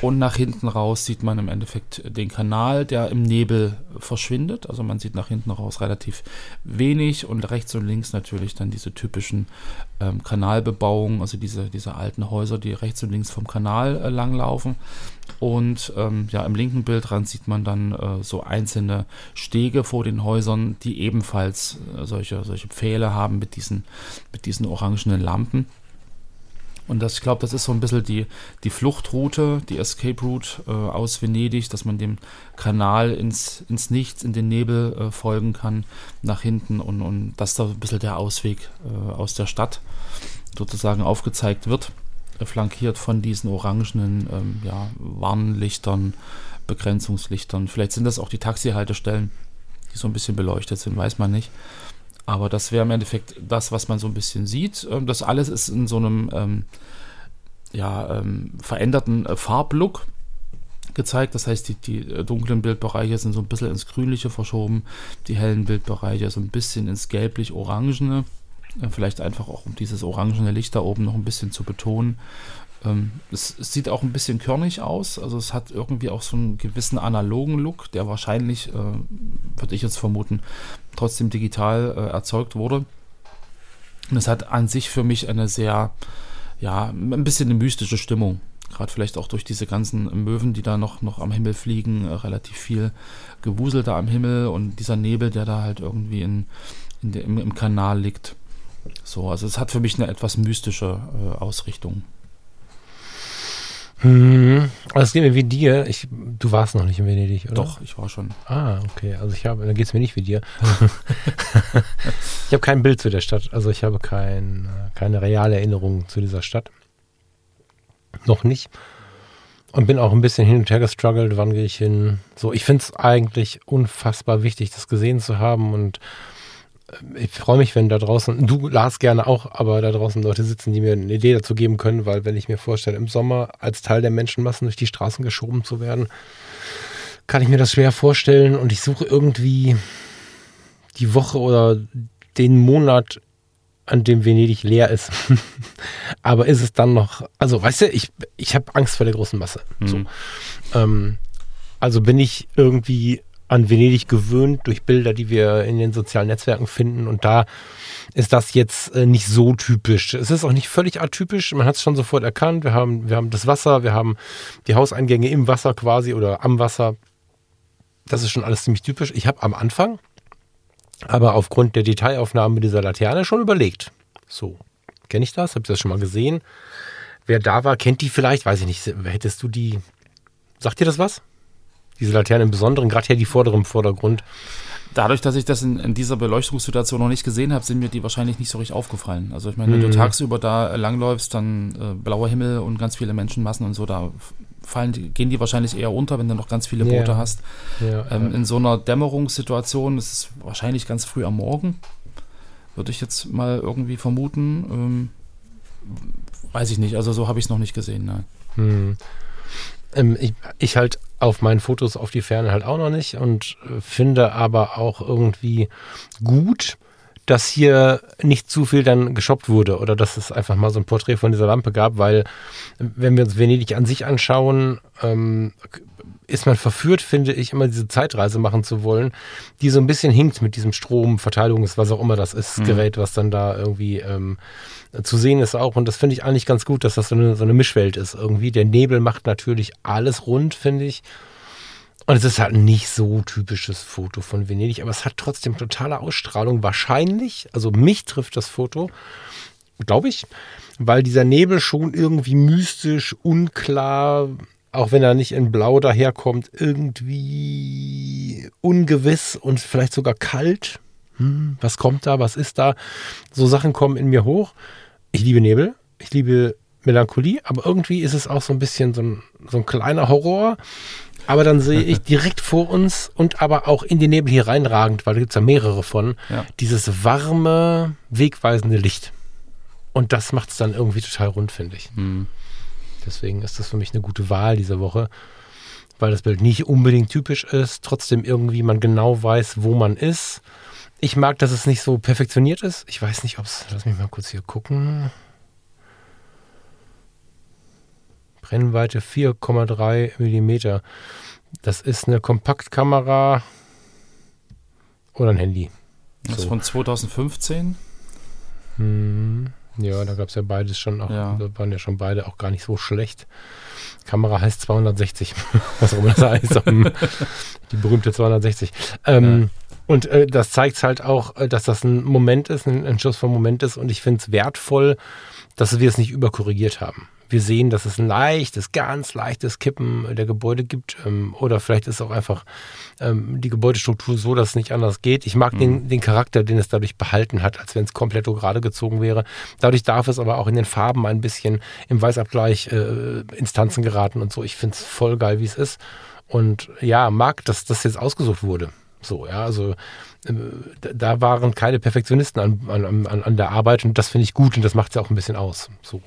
Und 0.00 0.18
nach 0.18 0.36
hinten 0.36 0.68
raus 0.68 1.04
sieht 1.06 1.22
man 1.22 1.38
im 1.38 1.48
Endeffekt 1.48 2.02
den 2.04 2.28
Kanal, 2.28 2.84
der 2.84 3.10
im 3.10 3.22
Nebel 3.22 3.76
verschwindet. 3.98 4.68
Also 4.68 4.82
man 4.82 4.98
sieht 4.98 5.14
nach 5.14 5.28
hinten 5.28 5.50
raus 5.50 5.80
relativ 5.80 6.24
wenig 6.64 7.26
und 7.26 7.50
rechts 7.50 7.74
und 7.74 7.86
links 7.86 8.12
natürlich 8.12 8.54
dann 8.54 8.70
diese 8.70 8.92
typischen 8.92 9.46
ähm, 10.00 10.22
Kanalbebauungen, 10.22 11.20
also 11.20 11.36
diese, 11.36 11.70
diese 11.70 11.94
alten 11.94 12.30
Häuser, 12.30 12.58
die 12.58 12.72
rechts 12.72 13.02
und 13.02 13.10
links 13.10 13.30
vom 13.30 13.46
Kanal 13.46 14.00
äh, 14.02 14.08
langlaufen. 14.08 14.76
Und 15.38 15.92
ähm, 15.96 16.28
ja, 16.30 16.44
im 16.44 16.54
linken 16.54 16.84
Bildrand 16.84 17.28
sieht 17.28 17.46
man 17.46 17.64
dann 17.64 17.92
äh, 17.92 18.22
so 18.22 18.42
einzelne 18.42 19.06
Stege 19.34 19.84
vor 19.84 20.04
den 20.04 20.24
Häusern, 20.24 20.76
die 20.82 21.00
ebenfalls 21.00 21.78
äh, 21.96 22.06
solche, 22.06 22.44
solche 22.44 22.68
Pfähle 22.68 23.14
haben 23.14 23.38
mit 23.38 23.56
diesen, 23.56 23.84
mit 24.32 24.46
diesen 24.46 24.66
orangenen 24.66 25.20
Lampen. 25.20 25.66
Und 26.88 27.00
das, 27.00 27.14
ich 27.14 27.20
glaube, 27.20 27.40
das 27.40 27.52
ist 27.52 27.64
so 27.64 27.72
ein 27.72 27.80
bisschen 27.80 28.02
die, 28.02 28.26
die 28.64 28.70
Fluchtroute, 28.70 29.62
die 29.68 29.78
Escape 29.78 30.20
Route 30.20 30.62
äh, 30.66 30.70
aus 30.70 31.22
Venedig, 31.22 31.68
dass 31.70 31.84
man 31.84 31.98
dem 31.98 32.18
Kanal 32.56 33.12
ins, 33.12 33.64
ins 33.68 33.90
Nichts, 33.90 34.24
in 34.24 34.32
den 34.32 34.48
Nebel 34.48 34.94
äh, 34.98 35.10
folgen 35.10 35.52
kann, 35.52 35.84
nach 36.22 36.42
hinten 36.42 36.80
und, 36.80 37.00
und 37.00 37.34
dass 37.36 37.54
da 37.54 37.64
ein 37.64 37.78
bisschen 37.78 38.00
der 38.00 38.18
Ausweg 38.18 38.68
äh, 38.84 39.12
aus 39.12 39.34
der 39.34 39.46
Stadt 39.46 39.80
sozusagen 40.58 41.02
aufgezeigt 41.02 41.68
wird, 41.68 41.92
äh, 42.40 42.46
flankiert 42.46 42.98
von 42.98 43.22
diesen 43.22 43.48
orangenen 43.50 44.28
ähm, 44.32 44.60
ja, 44.64 44.90
Warnlichtern, 44.98 46.14
Begrenzungslichtern. 46.66 47.68
Vielleicht 47.68 47.92
sind 47.92 48.04
das 48.04 48.18
auch 48.18 48.28
die 48.28 48.38
Taxihaltestellen, 48.38 49.30
die 49.92 49.98
so 49.98 50.08
ein 50.08 50.12
bisschen 50.12 50.36
beleuchtet 50.36 50.78
sind, 50.78 50.96
weiß 50.96 51.18
man 51.18 51.30
nicht. 51.30 51.50
Aber 52.26 52.48
das 52.48 52.72
wäre 52.72 52.84
im 52.84 52.90
Endeffekt 52.90 53.34
das, 53.40 53.72
was 53.72 53.88
man 53.88 53.98
so 53.98 54.06
ein 54.06 54.14
bisschen 54.14 54.46
sieht. 54.46 54.86
Ähm, 54.90 55.06
das 55.06 55.22
alles 55.22 55.48
ist 55.48 55.68
in 55.68 55.86
so 55.86 55.96
einem 55.96 56.30
ähm, 56.32 56.64
ja, 57.72 58.18
ähm, 58.18 58.52
veränderten 58.60 59.26
äh, 59.26 59.36
Farblook 59.36 60.06
gezeigt. 60.94 61.34
Das 61.34 61.46
heißt, 61.46 61.68
die, 61.68 61.74
die 61.74 61.98
äh, 61.98 62.24
dunklen 62.24 62.62
Bildbereiche 62.62 63.18
sind 63.18 63.32
so 63.32 63.40
ein 63.40 63.46
bisschen 63.46 63.70
ins 63.70 63.86
Grünliche 63.86 64.30
verschoben, 64.30 64.82
die 65.26 65.36
hellen 65.36 65.64
Bildbereiche 65.64 66.30
so 66.30 66.40
ein 66.40 66.48
bisschen 66.48 66.88
ins 66.88 67.08
Gelblich-Orangene. 67.08 68.24
Äh, 68.80 68.88
vielleicht 68.90 69.20
einfach 69.20 69.48
auch, 69.48 69.66
um 69.66 69.74
dieses 69.74 70.02
orangene 70.02 70.50
Licht 70.50 70.74
da 70.74 70.80
oben 70.80 71.04
noch 71.04 71.14
ein 71.14 71.24
bisschen 71.24 71.52
zu 71.52 71.64
betonen. 71.64 72.18
Ähm, 72.84 73.12
es, 73.30 73.56
es, 73.58 73.72
sieht 73.72 73.88
auch 73.88 74.02
ein 74.02 74.12
bisschen 74.12 74.38
körnig 74.38 74.80
aus, 74.80 75.18
also 75.18 75.36
es 75.38 75.54
hat 75.54 75.70
irgendwie 75.70 76.10
auch 76.10 76.22
so 76.22 76.36
einen 76.36 76.58
gewissen 76.58 76.98
analogen 76.98 77.58
Look, 77.58 77.90
der 77.92 78.06
wahrscheinlich, 78.06 78.68
äh, 78.68 78.72
würde 78.72 79.74
ich 79.74 79.82
jetzt 79.82 79.98
vermuten, 79.98 80.40
trotzdem 80.96 81.30
digital 81.30 81.94
äh, 81.96 82.10
erzeugt 82.10 82.56
wurde. 82.56 82.84
Und 84.10 84.16
es 84.16 84.28
hat 84.28 84.48
an 84.48 84.68
sich 84.68 84.90
für 84.90 85.04
mich 85.04 85.28
eine 85.28 85.48
sehr, 85.48 85.92
ja, 86.60 86.88
ein 86.88 87.24
bisschen 87.24 87.48
eine 87.48 87.58
mystische 87.58 87.98
Stimmung. 87.98 88.40
Gerade 88.72 88.90
vielleicht 88.90 89.18
auch 89.18 89.28
durch 89.28 89.44
diese 89.44 89.66
ganzen 89.66 90.24
Möwen, 90.24 90.54
die 90.54 90.62
da 90.62 90.78
noch, 90.78 91.02
noch 91.02 91.18
am 91.18 91.30
Himmel 91.30 91.54
fliegen, 91.54 92.06
äh, 92.06 92.14
relativ 92.14 92.56
viel 92.56 92.90
Gewusel 93.42 93.82
da 93.82 93.98
am 93.98 94.08
Himmel 94.08 94.48
und 94.48 94.76
dieser 94.76 94.96
Nebel, 94.96 95.30
der 95.30 95.44
da 95.44 95.62
halt 95.62 95.80
irgendwie 95.80 96.22
in, 96.22 96.46
in 97.02 97.12
der, 97.12 97.24
im, 97.24 97.38
im, 97.38 97.54
Kanal 97.54 98.00
liegt. 98.00 98.34
So, 99.04 99.30
also 99.30 99.46
es 99.46 99.58
hat 99.58 99.70
für 99.70 99.80
mich 99.80 99.96
eine 99.96 100.08
etwas 100.08 100.36
mystische 100.36 101.00
äh, 101.14 101.38
Ausrichtung. 101.38 102.02
Hm, 104.02 104.68
also 104.94 105.04
es 105.04 105.12
geht 105.12 105.22
mir 105.22 105.34
wie 105.34 105.44
dir. 105.44 105.86
Ich, 105.86 106.08
du 106.10 106.50
warst 106.50 106.74
noch 106.74 106.84
nicht 106.84 106.98
in 106.98 107.06
Venedig, 107.06 107.44
oder? 107.46 107.54
Doch, 107.54 107.80
ich 107.80 107.96
war 107.96 108.08
schon. 108.08 108.30
Ah, 108.46 108.80
okay. 108.90 109.14
Also 109.14 109.34
ich 109.34 109.46
habe, 109.46 109.64
dann 109.64 109.74
geht 109.74 109.86
es 109.86 109.94
mir 109.94 110.00
nicht 110.00 110.16
wie 110.16 110.22
dir. 110.22 110.40
ich 112.46 112.52
habe 112.52 112.60
kein 112.60 112.82
Bild 112.82 113.00
zu 113.00 113.10
der 113.10 113.20
Stadt. 113.20 113.50
Also 113.52 113.70
ich 113.70 113.84
habe 113.84 114.00
kein, 114.00 114.68
keine 114.94 115.22
reale 115.22 115.56
Erinnerung 115.56 116.08
zu 116.08 116.20
dieser 116.20 116.42
Stadt. 116.42 116.70
Noch 118.26 118.42
nicht. 118.42 118.68
Und 119.70 119.86
bin 119.86 119.98
auch 119.98 120.12
ein 120.12 120.20
bisschen 120.20 120.46
hin 120.46 120.58
und 120.58 120.70
her 120.70 120.80
gestruggelt, 120.80 121.36
wann 121.36 121.52
gehe 121.52 121.64
ich 121.64 121.76
hin. 121.76 122.18
So, 122.34 122.52
ich 122.52 122.64
finde 122.64 122.82
es 122.82 122.94
eigentlich 122.94 123.60
unfassbar 123.66 124.42
wichtig, 124.42 124.70
das 124.70 124.88
gesehen 124.88 125.20
zu 125.20 125.38
haben 125.38 125.72
und 125.72 125.98
ich 127.14 127.30
freue 127.30 127.58
mich, 127.58 127.74
wenn 127.74 127.88
da 127.88 127.98
draußen, 127.98 128.46
du 128.46 128.68
Lars 128.68 128.98
gerne 128.98 129.26
auch, 129.26 129.46
aber 129.52 129.80
da 129.80 129.92
draußen 129.92 130.22
Leute 130.22 130.44
sitzen, 130.44 130.72
die 130.72 130.80
mir 130.80 130.92
eine 130.92 131.12
Idee 131.12 131.34
dazu 131.34 131.54
geben 131.54 131.76
können, 131.76 132.06
weil 132.06 132.24
wenn 132.24 132.36
ich 132.36 132.48
mir 132.48 132.58
vorstelle, 132.58 132.96
im 132.96 133.08
Sommer 133.08 133.50
als 133.58 133.82
Teil 133.82 134.02
der 134.02 134.10
Menschenmassen 134.10 134.66
durch 134.66 134.76
die 134.76 134.86
Straßen 134.86 135.24
geschoben 135.24 135.64
zu 135.64 135.80
werden, 135.80 136.08
kann 137.26 137.42
ich 137.42 137.48
mir 137.48 137.58
das 137.58 137.72
schwer 137.72 137.92
vorstellen 137.92 138.56
und 138.56 138.72
ich 138.72 138.80
suche 138.80 139.04
irgendwie 139.04 139.76
die 140.98 141.14
Woche 141.14 141.38
oder 141.38 141.78
den 142.36 142.58
Monat, 142.58 143.20
an 143.84 144.04
dem 144.04 144.24
Venedig 144.24 144.62
leer 144.62 144.90
ist. 144.90 145.10
aber 146.22 146.46
ist 146.46 146.62
es 146.62 146.72
dann 146.72 146.94
noch, 146.94 147.28
also 147.38 147.62
weißt 147.62 147.82
du, 147.82 147.88
ich, 147.88 148.10
ich 148.36 148.54
habe 148.54 148.74
Angst 148.74 148.96
vor 148.96 149.04
der 149.04 149.14
großen 149.14 149.38
Masse. 149.38 149.62
Mhm. 149.80 149.88
So. 149.88 150.04
Ähm, 150.74 151.18
also 151.80 152.00
bin 152.00 152.18
ich 152.18 152.48
irgendwie 152.54 153.22
an 153.52 153.68
Venedig 153.68 154.08
gewöhnt 154.08 154.62
durch 154.64 154.82
Bilder, 154.82 155.12
die 155.12 155.28
wir 155.28 155.64
in 155.64 155.78
den 155.78 155.92
sozialen 155.92 156.28
Netzwerken 156.28 156.66
finden. 156.66 157.06
Und 157.06 157.24
da 157.24 157.44
ist 158.14 158.32
das 158.32 158.54
jetzt 158.54 158.94
äh, 158.94 159.04
nicht 159.04 159.26
so 159.26 159.54
typisch. 159.54 160.14
Es 160.14 160.30
ist 160.30 160.44
auch 160.44 160.52
nicht 160.52 160.68
völlig 160.68 161.00
atypisch. 161.00 161.52
Man 161.52 161.66
hat 161.66 161.76
es 161.76 161.82
schon 161.82 161.94
sofort 161.94 162.24
erkannt. 162.24 162.64
Wir 162.64 162.72
haben, 162.72 163.10
wir 163.10 163.16
haben 163.16 163.30
das 163.30 163.46
Wasser, 163.46 163.82
wir 163.82 163.92
haben 163.92 164.16
die 164.66 164.74
Hauseingänge 164.74 165.28
im 165.28 165.48
Wasser 165.48 165.74
quasi 165.74 166.14
oder 166.14 166.44
am 166.44 166.58
Wasser. 166.58 166.96
Das 168.06 168.22
ist 168.22 168.30
schon 168.30 168.42
alles 168.42 168.64
ziemlich 168.64 168.82
typisch. 168.82 169.12
Ich 169.14 169.26
habe 169.26 169.42
am 169.42 169.54
Anfang 169.54 169.98
aber 171.08 171.34
aufgrund 171.34 171.76
der 171.76 171.82
Detailaufnahmen 171.82 172.54
mit 172.54 172.64
dieser 172.64 172.80
Laterne 172.80 173.24
schon 173.24 173.40
überlegt. 173.40 173.92
So, 174.28 174.56
kenne 175.08 175.24
ich 175.24 175.32
das? 175.32 175.54
Habt 175.54 175.68
ihr 175.68 175.72
das 175.72 175.80
schon 175.80 175.90
mal 175.90 175.98
gesehen? 175.98 176.40
Wer 177.26 177.38
da 177.38 177.64
war, 177.64 177.76
kennt 177.76 178.00
die 178.00 178.08
vielleicht? 178.08 178.46
Weiß 178.46 178.60
ich 178.60 178.66
nicht. 178.66 178.86
Hättest 179.04 179.42
du 179.42 179.48
die. 179.48 179.78
Sagt 180.58 180.80
dir 180.80 180.84
das 180.84 180.98
was? 180.98 181.22
Diese 182.00 182.12
Laternen 182.12 182.48
im 182.48 182.50
Besonderen, 182.50 182.88
gerade 182.88 183.06
hier 183.06 183.16
die 183.16 183.24
vorderen 183.24 183.60
im 183.60 183.64
Vordergrund. 183.64 184.24
Dadurch, 184.94 185.22
dass 185.22 185.36
ich 185.36 185.46
das 185.46 185.62
in, 185.62 185.78
in, 185.78 185.94
dieser 185.94 186.16
Beleuchtungssituation 186.16 187.00
noch 187.00 187.08
nicht 187.08 187.24
gesehen 187.24 187.52
habe, 187.52 187.64
sind 187.64 187.78
mir 187.78 187.88
die 187.88 188.02
wahrscheinlich 188.02 188.38
nicht 188.38 188.50
so 188.50 188.58
richtig 188.58 188.76
aufgefallen. 188.76 189.30
Also 189.32 189.48
ich 189.48 189.56
meine, 189.56 189.72
wenn 189.72 189.80
mhm. 189.80 189.90
du 189.90 189.90
tagsüber 189.90 190.38
da 190.38 190.76
langläufst, 190.76 191.32
dann 191.32 191.74
äh, 191.80 191.94
blauer 191.94 192.28
Himmel 192.28 192.58
und 192.58 192.78
ganz 192.78 192.96
viele 192.96 193.14
Menschenmassen 193.14 193.64
und 193.64 193.74
so, 193.74 193.86
da 193.86 194.10
fallen, 194.62 195.14
gehen 195.14 195.30
die 195.30 195.40
wahrscheinlich 195.40 195.76
eher 195.76 195.92
unter, 195.92 196.18
wenn 196.18 196.28
du 196.28 196.34
noch 196.34 196.48
ganz 196.48 196.66
viele 196.66 196.84
Boote 196.84 197.12
ja. 197.12 197.16
hast. 197.16 197.40
Ja, 197.80 198.06
ähm, 198.10 198.30
ja. 198.30 198.36
In 198.36 198.44
so 198.44 198.56
einer 198.56 198.76
Dämmerungssituation 198.76 199.96
ist 199.96 200.12
es 200.12 200.28
wahrscheinlich 200.42 200.86
ganz 200.86 201.04
früh 201.04 201.24
am 201.24 201.36
Morgen, 201.36 201.78
würde 202.76 202.90
ich 202.90 203.00
jetzt 203.00 203.32
mal 203.32 203.58
irgendwie 203.58 203.96
vermuten. 203.96 204.64
Ähm, 204.70 205.08
weiß 206.52 206.70
ich 206.70 206.78
nicht, 206.78 206.96
also 206.96 207.12
so 207.12 207.28
habe 207.28 207.38
ich 207.38 207.46
es 207.46 207.48
noch 207.48 207.58
nicht 207.58 207.74
gesehen. 207.74 208.04
Nein. 208.04 208.24
Mhm. 208.56 208.96
Ähm, 209.94 210.16
ich, 210.20 210.34
ich 210.58 210.76
halt 210.76 210.98
auf 211.18 211.42
meinen 211.42 211.60
Fotos 211.60 211.96
auf 211.96 212.10
die 212.10 212.22
Ferne 212.22 212.50
halt 212.50 212.64
auch 212.64 212.78
noch 212.78 212.90
nicht 212.90 213.14
und 213.16 213.56
äh, 213.64 213.80
finde 213.80 214.32
aber 214.32 214.78
auch 214.78 215.00
irgendwie 215.00 215.68
gut, 216.22 216.76
dass 217.26 217.46
hier 217.46 218.00
nicht 218.20 218.50
zu 218.50 218.64
viel 218.64 218.82
dann 218.82 219.14
geshoppt 219.14 219.48
wurde 219.48 219.78
oder 219.78 219.94
dass 219.94 220.16
es 220.16 220.32
einfach 220.32 220.56
mal 220.56 220.70
so 220.70 220.80
ein 220.80 220.84
Porträt 220.84 221.16
von 221.16 221.30
dieser 221.30 221.46
Lampe 221.46 221.70
gab, 221.70 221.96
weil 221.98 222.24
wenn 222.78 223.16
wir 223.16 223.24
uns 223.24 223.38
Venedig 223.38 223.76
an 223.76 223.86
sich 223.86 224.04
anschauen, 224.04 224.80
ähm, 225.02 225.52
ist 226.32 226.46
man 226.46 226.56
verführt, 226.56 227.02
finde 227.02 227.32
ich, 227.32 227.52
immer 227.52 227.68
diese 227.68 227.88
Zeitreise 227.88 228.38
machen 228.38 228.64
zu 228.64 228.82
wollen, 228.82 229.12
die 229.60 229.70
so 229.70 229.78
ein 229.78 229.86
bisschen 229.86 230.12
hinkt 230.12 230.42
mit 230.42 230.56
diesem 230.56 230.72
Strom, 230.72 231.18
Verteilungs-, 231.18 231.76
was 231.76 231.90
auch 231.90 232.00
immer 232.00 232.16
das 232.16 232.34
ist, 232.34 232.58
mhm. 232.58 232.64
Gerät, 232.64 232.96
was 232.96 233.12
dann 233.12 233.30
da 233.30 233.56
irgendwie 233.56 233.98
ähm, 233.98 234.38
zu 235.02 235.16
sehen 235.16 235.40
ist 235.40 235.54
auch. 235.54 235.76
Und 235.76 235.86
das 235.86 235.96
finde 235.96 236.14
ich 236.14 236.24
eigentlich 236.24 236.46
ganz 236.46 236.64
gut, 236.64 236.84
dass 236.84 236.94
das 236.94 237.08
so 237.08 237.14
eine, 237.14 237.36
so 237.36 237.44
eine 237.44 237.54
Mischwelt 237.54 237.96
ist 237.96 238.14
irgendwie. 238.14 238.50
Der 238.50 238.64
Nebel 238.64 239.00
macht 239.00 239.26
natürlich 239.26 239.72
alles 239.82 240.26
rund, 240.26 240.54
finde 240.54 240.86
ich. 240.86 241.02
Und 242.06 242.16
es 242.16 242.24
ist 242.24 242.38
halt 242.38 242.54
ein 242.54 242.64
nicht 242.64 242.88
so 242.88 243.22
typisches 243.22 243.82
Foto 243.82 244.22
von 244.22 244.48
Venedig, 244.48 244.80
aber 244.80 244.90
es 244.90 245.04
hat 245.04 245.14
trotzdem 245.16 245.56
totale 245.56 246.00
Ausstrahlung. 246.00 246.62
Wahrscheinlich, 246.62 247.46
also 247.52 247.70
mich 247.70 248.04
trifft 248.06 248.36
das 248.36 248.48
Foto, 248.48 248.90
glaube 249.86 250.08
ich, 250.08 250.26
weil 250.78 251.02
dieser 251.02 251.24
Nebel 251.24 251.60
schon 251.60 251.94
irgendwie 251.94 252.34
mystisch, 252.34 253.14
unklar, 253.22 254.28
auch 254.72 254.90
wenn 254.90 255.02
er 255.02 255.14
nicht 255.14 255.32
in 255.32 255.52
Blau 255.52 255.78
daherkommt, 255.80 256.50
irgendwie 256.52 258.50
ungewiss 258.60 259.36
und 259.36 259.60
vielleicht 259.60 259.92
sogar 259.92 260.14
kalt. 260.14 260.80
Hm, 261.18 261.58
was 261.60 261.76
kommt 261.76 262.06
da? 262.06 262.18
Was 262.18 262.36
ist 262.36 262.58
da? 262.58 262.74
So 263.30 263.46
Sachen 263.46 263.74
kommen 263.74 263.96
in 263.98 264.06
mir 264.06 264.24
hoch. 264.24 264.54
Ich 265.12 265.22
liebe 265.22 265.42
Nebel. 265.42 265.74
Ich 265.98 266.10
liebe 266.12 266.56
Melancholie, 266.84 267.40
aber 267.44 267.64
irgendwie 267.66 268.00
ist 268.00 268.14
es 268.14 268.26
auch 268.26 268.42
so 268.42 268.52
ein 268.52 268.58
bisschen 268.58 268.94
so 268.94 269.02
ein, 269.02 269.22
so 269.46 269.58
ein 269.58 269.66
kleiner 269.66 270.08
Horror. 270.08 270.56
Aber 271.26 271.44
dann 271.44 271.60
sehe 271.60 271.82
ich 271.82 272.00
direkt 272.02 272.40
vor 272.40 272.70
uns 272.70 273.10
und 273.14 273.42
aber 273.42 273.68
auch 273.68 273.82
in 273.82 274.00
den 274.00 274.10
Nebel 274.10 274.32
hier 274.32 274.48
reinragend, 274.48 275.06
weil 275.06 275.14
da 275.14 275.20
gibt 275.20 275.32
es 275.32 275.36
ja 275.36 275.42
mehrere 275.42 275.82
von, 275.82 276.16
ja. 276.28 276.44
dieses 276.58 277.04
warme, 277.04 277.94
wegweisende 278.10 278.78
Licht. 278.78 279.12
Und 279.92 280.12
das 280.12 280.32
macht 280.32 280.48
es 280.48 280.56
dann 280.56 280.72
irgendwie 280.72 281.02
total 281.02 281.28
rund, 281.28 281.52
finde 281.52 281.76
ich. 281.76 281.90
Mhm. 281.94 282.26
Deswegen 283.06 283.42
ist 283.42 283.58
das 283.58 283.68
für 283.68 283.76
mich 283.76 283.92
eine 283.92 284.02
gute 284.02 284.30
Wahl 284.30 284.56
diese 284.56 284.80
Woche, 284.80 285.08
weil 285.98 286.10
das 286.10 286.22
Bild 286.22 286.40
nicht 286.40 286.66
unbedingt 286.66 287.10
typisch 287.10 287.44
ist, 287.44 287.84
trotzdem 287.84 288.24
irgendwie 288.24 288.62
man 288.62 288.80
genau 288.80 289.22
weiß, 289.22 289.62
wo 289.62 289.74
man 289.74 289.96
ist. 289.96 290.42
Ich 290.98 291.16
mag, 291.16 291.38
dass 291.38 291.50
es 291.50 291.66
nicht 291.66 291.82
so 291.82 291.98
perfektioniert 291.98 292.62
ist. 292.62 292.84
Ich 292.88 293.02
weiß 293.02 293.24
nicht, 293.24 293.38
ob 293.38 293.46
es, 293.46 293.66
lass 293.70 293.86
mich 293.86 293.98
mal 293.98 294.08
kurz 294.08 294.28
hier 294.28 294.42
gucken. 294.42 295.10
Brennweite 298.40 299.00
4,3 299.00 300.12
Millimeter. 300.18 300.82
Das 301.62 301.80
ist 301.80 302.06
eine 302.06 302.20
Kompaktkamera 302.20 303.42
oder 305.14 305.30
ein 305.30 305.36
Handy. 305.36 305.70
Das 306.24 306.38
ist 306.38 306.44
von 306.44 306.60
2015. 306.60 307.76
Hm, 308.76 309.52
ja, 309.78 310.04
da 310.04 310.14
gab 310.14 310.28
es 310.28 310.34
ja 310.34 310.42
beides 310.42 310.78
schon 310.78 311.00
auch, 311.00 311.10
Ja. 311.10 311.36
da 311.38 311.48
waren 311.58 311.72
ja 311.72 311.78
schon 311.78 311.96
beide 311.96 312.26
auch 312.26 312.36
gar 312.38 312.50
nicht 312.50 312.64
so 312.64 312.76
schlecht. 312.76 313.26
Kamera 314.06 314.40
heißt 314.40 314.60
260, 314.62 315.34
was 315.80 315.94
auch 315.94 315.98
immer 315.98 316.12
das 316.14 316.22
heißt. 316.22 316.62
Die 317.72 317.76
berühmte 317.76 318.12
260. 318.12 318.72
Ähm, 319.06 319.50
Und 319.86 320.06
äh, 320.06 320.26
das 320.26 320.50
zeigt 320.50 320.82
halt 320.82 321.02
auch, 321.02 321.36
äh, 321.36 321.48
dass 321.48 321.64
das 321.64 321.84
ein 321.84 322.04
Moment 322.04 322.48
ist, 322.50 322.66
ein, 322.66 322.98
Schuss 322.98 323.16
vom 323.16 323.32
Moment 323.32 323.62
ist. 323.62 323.76
Und 323.76 323.90
ich 323.90 324.00
finde 324.02 324.20
es 324.20 324.30
wertvoll, 324.32 324.96
dass 325.56 325.78
wir 325.80 325.88
es 325.88 325.98
nicht 325.98 326.10
überkorrigiert 326.10 326.80
haben. 326.80 327.08
Wir 327.32 327.40
sehen, 327.40 327.70
dass 327.70 327.86
es 327.86 327.98
ein 327.98 328.06
leichtes, 328.06 328.72
ganz 328.72 329.14
leichtes 329.14 329.58
Kippen 329.58 330.06
der 330.14 330.26
Gebäude 330.26 330.64
gibt. 330.64 330.96
Ähm, 331.06 331.34
oder 331.38 331.58
vielleicht 331.60 331.86
ist 331.88 332.00
auch 332.02 332.10
einfach 332.10 332.44
ähm, 333.00 333.40
die 333.40 333.48
Gebäudestruktur 333.48 334.18
so, 334.18 334.34
dass 334.34 334.50
es 334.50 334.54
nicht 334.54 334.70
anders 334.72 335.00
geht. 335.02 335.26
Ich 335.26 335.34
mag 335.34 335.56
den, 335.58 335.88
den 335.88 336.00
Charakter, 336.00 336.44
den 336.44 336.58
es 336.58 336.68
dadurch 336.68 336.96
behalten 336.96 337.42
hat, 337.42 337.58
als 337.58 337.74
wenn 337.74 337.84
es 337.84 337.92
komplett 337.94 338.26
gerade 338.26 338.60
gezogen 338.60 339.00
wäre. 339.00 339.24
Dadurch 339.60 339.82
darf 339.82 340.08
es 340.08 340.18
aber 340.18 340.38
auch 340.38 340.46
in 340.46 340.54
den 340.54 340.64
Farben 340.66 341.06
ein 341.06 341.20
bisschen 341.20 341.60
im 341.88 342.00
Weißabgleich 342.02 342.68
äh, 342.70 343.20
Instanzen 343.34 343.82
geraten 343.82 344.20
und 344.22 344.32
so. 344.32 344.42
Ich 344.44 344.54
finde 344.56 344.74
es 344.74 344.84
voll 344.84 345.16
geil, 345.16 345.40
wie 345.40 345.44
es 345.44 345.54
ist. 345.56 345.80
Und 346.28 346.68
ja, 346.80 347.10
mag, 347.10 347.44
dass 347.46 347.64
das 347.64 347.82
jetzt 347.84 347.98
ausgesucht 347.98 348.42
wurde. 348.42 348.68
So, 349.00 349.26
ja, 349.26 349.42
also 349.44 349.72
äh, 350.26 350.32
da- 350.80 350.92
da 350.92 351.20
waren 351.20 351.54
keine 351.54 351.78
Perfektionisten 351.80 352.40
an, 352.40 352.60
an, 352.84 353.06
an, 353.06 353.22
an 353.24 353.36
der 353.36 353.50
Arbeit 353.50 353.84
und 353.84 353.98
das 353.98 354.08
finde 354.08 354.22
ich 354.24 354.32
gut 354.32 354.56
und 354.56 354.64
das 354.64 354.74
macht 354.74 354.90
es 354.90 354.94
ja 354.94 355.02
auch 355.02 355.10
ein 355.10 355.16
bisschen 355.16 355.34
aus. 355.36 355.70
So. 355.82 356.00